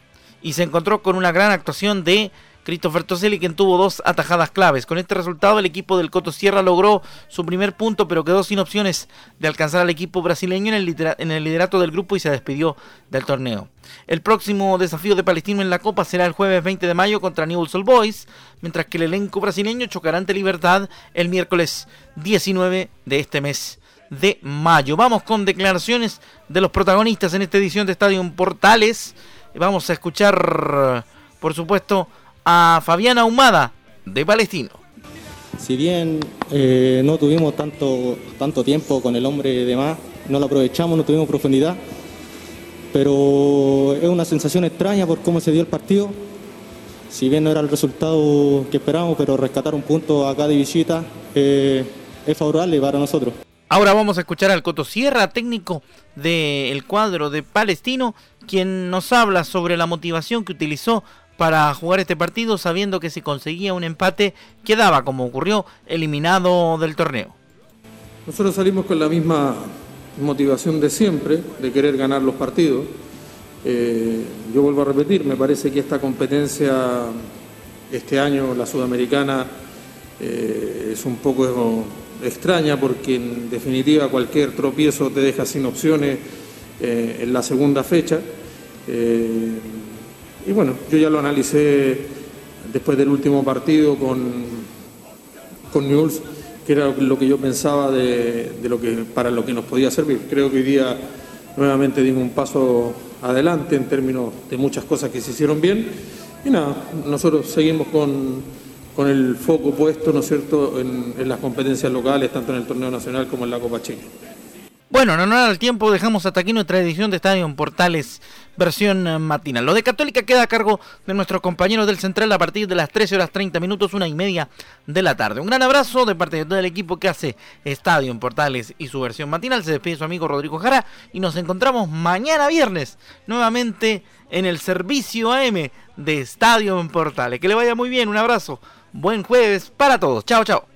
y 0.42 0.52
se 0.52 0.62
encontró 0.62 1.02
con 1.02 1.16
una 1.16 1.32
gran 1.32 1.50
actuación 1.50 2.04
de 2.04 2.30
Christopher 2.66 3.04
Toselli, 3.04 3.38
quien 3.38 3.54
tuvo 3.54 3.78
dos 3.78 4.02
atajadas 4.04 4.50
claves. 4.50 4.86
Con 4.86 4.98
este 4.98 5.14
resultado, 5.14 5.60
el 5.60 5.66
equipo 5.66 5.96
del 5.96 6.10
Coto 6.10 6.32
Sierra 6.32 6.62
logró 6.62 7.00
su 7.28 7.46
primer 7.46 7.76
punto, 7.76 8.08
pero 8.08 8.24
quedó 8.24 8.42
sin 8.42 8.58
opciones 8.58 9.08
de 9.38 9.46
alcanzar 9.46 9.82
al 9.82 9.90
equipo 9.90 10.20
brasileño 10.20 10.74
en 10.74 11.30
el, 11.30 11.44
liderato 11.44 11.78
del 11.78 11.92
grupo 11.92 12.16
y 12.16 12.20
se 12.20 12.28
despidió 12.28 12.76
del 13.08 13.24
torneo. 13.24 13.68
El 14.08 14.20
próximo 14.20 14.78
desafío 14.78 15.14
de 15.14 15.22
Palestino 15.22 15.62
en 15.62 15.70
la 15.70 15.78
Copa 15.78 16.04
será 16.04 16.26
el 16.26 16.32
jueves 16.32 16.64
20 16.64 16.88
de 16.88 16.94
mayo 16.94 17.20
contra 17.20 17.46
Newell's 17.46 17.72
Old 17.76 17.86
Boys, 17.86 18.26
mientras 18.62 18.86
que 18.86 18.96
el 18.96 19.04
elenco 19.04 19.38
brasileño 19.40 19.86
chocará 19.86 20.18
ante 20.18 20.34
Libertad 20.34 20.88
el 21.14 21.28
miércoles 21.28 21.86
19 22.16 22.90
de 23.04 23.18
este 23.20 23.40
mes 23.40 23.78
de 24.10 24.40
mayo. 24.42 24.96
Vamos 24.96 25.22
con 25.22 25.44
declaraciones 25.44 26.20
de 26.48 26.60
los 26.60 26.72
protagonistas 26.72 27.32
en 27.32 27.42
esta 27.42 27.58
edición 27.58 27.86
de 27.86 27.92
Estadio 27.92 28.28
Portales. 28.34 29.14
Vamos 29.54 29.88
a 29.88 29.92
escuchar, 29.92 31.04
por 31.38 31.54
supuesto, 31.54 32.08
a 32.46 32.80
Fabiana 32.82 33.22
Ahumada 33.22 33.72
de 34.04 34.24
Palestino. 34.24 34.70
Si 35.58 35.76
bien 35.76 36.20
eh, 36.52 37.02
no 37.04 37.18
tuvimos 37.18 37.56
tanto, 37.56 38.16
tanto 38.38 38.62
tiempo 38.62 39.02
con 39.02 39.16
el 39.16 39.26
hombre 39.26 39.64
de 39.64 39.76
más, 39.76 39.98
no 40.28 40.38
lo 40.38 40.46
aprovechamos, 40.46 40.96
no 40.96 41.04
tuvimos 41.04 41.26
profundidad, 41.26 41.76
pero 42.92 43.96
es 44.00 44.08
una 44.08 44.24
sensación 44.24 44.64
extraña 44.64 45.06
por 45.06 45.18
cómo 45.20 45.40
se 45.40 45.50
dio 45.50 45.60
el 45.60 45.66
partido. 45.66 46.10
Si 47.10 47.28
bien 47.28 47.42
no 47.44 47.50
era 47.50 47.60
el 47.60 47.68
resultado 47.68 48.64
que 48.70 48.76
esperábamos, 48.76 49.16
pero 49.16 49.36
rescatar 49.36 49.74
un 49.74 49.82
punto 49.82 50.28
acá 50.28 50.46
de 50.46 50.56
visita 50.56 51.02
eh, 51.34 51.84
es 52.26 52.36
favorable 52.36 52.80
para 52.80 52.98
nosotros. 52.98 53.34
Ahora 53.68 53.92
vamos 53.92 54.18
a 54.18 54.20
escuchar 54.20 54.52
al 54.52 54.62
Coto 54.62 54.84
Sierra, 54.84 55.30
técnico 55.30 55.82
del 56.14 56.84
cuadro 56.86 57.30
de 57.30 57.42
Palestino, 57.42 58.14
quien 58.46 58.90
nos 58.90 59.12
habla 59.12 59.42
sobre 59.42 59.76
la 59.76 59.86
motivación 59.86 60.44
que 60.44 60.52
utilizó 60.52 61.02
para 61.36 61.72
jugar 61.74 62.00
este 62.00 62.16
partido 62.16 62.58
sabiendo 62.58 63.00
que 63.00 63.10
si 63.10 63.22
conseguía 63.22 63.74
un 63.74 63.84
empate 63.84 64.34
quedaba, 64.64 65.04
como 65.04 65.24
ocurrió, 65.24 65.66
eliminado 65.86 66.78
del 66.78 66.96
torneo. 66.96 67.34
Nosotros 68.26 68.54
salimos 68.54 68.86
con 68.86 68.98
la 68.98 69.08
misma 69.08 69.54
motivación 70.20 70.80
de 70.80 70.90
siempre, 70.90 71.40
de 71.60 71.72
querer 71.72 71.96
ganar 71.96 72.22
los 72.22 72.34
partidos. 72.34 72.84
Eh, 73.64 74.22
yo 74.54 74.62
vuelvo 74.62 74.82
a 74.82 74.86
repetir, 74.86 75.24
me 75.24 75.36
parece 75.36 75.70
que 75.70 75.80
esta 75.80 76.00
competencia, 76.00 77.02
este 77.92 78.18
año, 78.18 78.54
la 78.54 78.66
sudamericana, 78.66 79.46
eh, 80.20 80.90
es 80.92 81.04
un 81.04 81.16
poco 81.16 81.84
extraña 82.22 82.80
porque 82.80 83.16
en 83.16 83.50
definitiva 83.50 84.08
cualquier 84.08 84.52
tropiezo 84.52 85.10
te 85.10 85.20
deja 85.20 85.44
sin 85.44 85.66
opciones 85.66 86.18
eh, 86.80 87.18
en 87.20 87.32
la 87.32 87.42
segunda 87.42 87.84
fecha. 87.84 88.20
Y 90.46 90.52
bueno, 90.52 90.74
yo 90.90 90.96
ya 90.96 91.10
lo 91.10 91.18
analicé 91.18 91.98
después 92.72 92.96
del 92.96 93.08
último 93.08 93.42
partido 93.44 93.96
con, 93.96 94.44
con 95.72 95.88
Newell's, 95.88 96.22
que 96.64 96.72
era 96.72 96.86
lo 96.88 97.18
que 97.18 97.26
yo 97.26 97.36
pensaba 97.36 97.90
de, 97.90 98.52
lo 98.62 98.80
que, 98.80 99.04
para 99.12 99.30
lo 99.32 99.44
que 99.44 99.52
nos 99.52 99.64
podía 99.64 99.90
servir. 99.90 100.20
Creo 100.30 100.48
que 100.50 100.58
hoy 100.58 100.62
día 100.62 100.96
nuevamente 101.56 102.00
dimos 102.00 102.22
un 102.22 102.30
paso 102.30 102.92
adelante 103.22 103.74
en 103.74 103.88
términos 103.88 104.32
de 104.48 104.56
muchas 104.56 104.84
cosas 104.84 105.10
que 105.10 105.20
se 105.20 105.32
hicieron 105.32 105.60
bien. 105.60 105.88
Y 106.44 106.50
nada, 106.50 106.76
nosotros 107.04 107.46
seguimos 107.46 107.88
con, 107.88 108.40
con 108.94 109.08
el 109.08 109.34
foco 109.34 109.72
puesto, 109.72 110.12
¿no 110.12 110.20
es 110.20 110.28
cierto?, 110.28 110.78
en, 110.78 111.14
en 111.18 111.28
las 111.28 111.40
competencias 111.40 111.90
locales, 111.90 112.32
tanto 112.32 112.52
en 112.52 112.58
el 112.58 112.66
torneo 112.66 112.90
nacional 112.90 113.26
como 113.26 113.44
en 113.44 113.50
la 113.50 113.58
Copa 113.58 113.82
Chile. 113.82 113.98
Bueno, 114.88 115.14
en 115.14 115.20
honor 115.20 115.50
al 115.50 115.58
tiempo 115.58 115.90
dejamos 115.90 116.26
hasta 116.26 116.38
aquí 116.38 116.52
nuestra 116.52 116.78
edición 116.78 117.10
de 117.10 117.16
Estadio 117.16 117.44
en 117.44 117.56
Portales 117.56 118.22
versión 118.56 119.04
eh, 119.08 119.18
matinal. 119.18 119.66
Lo 119.66 119.74
de 119.74 119.82
Católica 119.82 120.22
queda 120.22 120.42
a 120.42 120.46
cargo 120.46 120.78
de 121.04 121.12
nuestros 121.12 121.40
compañeros 121.40 121.88
del 121.88 121.98
Central 121.98 122.30
a 122.30 122.38
partir 122.38 122.68
de 122.68 122.76
las 122.76 122.88
13 122.90 123.16
horas 123.16 123.32
30 123.32 123.58
minutos, 123.58 123.94
una 123.94 124.06
y 124.06 124.14
media 124.14 124.48
de 124.86 125.02
la 125.02 125.16
tarde. 125.16 125.40
Un 125.40 125.48
gran 125.48 125.60
abrazo 125.62 126.04
de 126.04 126.14
parte 126.14 126.36
de 126.36 126.44
todo 126.44 126.60
el 126.60 126.64
equipo 126.64 126.98
que 126.98 127.08
hace 127.08 127.36
Estadio 127.64 128.12
en 128.12 128.20
Portales 128.20 128.74
y 128.78 128.86
su 128.86 129.00
versión 129.00 129.28
matinal. 129.28 129.64
Se 129.64 129.72
despide 129.72 129.96
su 129.96 130.04
amigo 130.04 130.28
Rodrigo 130.28 130.60
Jara 130.60 130.86
y 131.12 131.18
nos 131.18 131.34
encontramos 131.34 131.90
mañana 131.90 132.46
viernes 132.46 132.96
nuevamente 133.26 134.04
en 134.30 134.46
el 134.46 134.60
servicio 134.60 135.32
AM 135.32 135.68
de 135.96 136.20
Estadio 136.20 136.78
en 136.80 136.90
Portales. 136.90 137.40
Que 137.40 137.48
le 137.48 137.56
vaya 137.56 137.74
muy 137.74 137.88
bien, 137.88 138.08
un 138.08 138.16
abrazo. 138.16 138.60
Buen 138.92 139.24
jueves 139.24 139.72
para 139.76 139.98
todos. 139.98 140.24
Chao, 140.24 140.44
chao. 140.44 140.75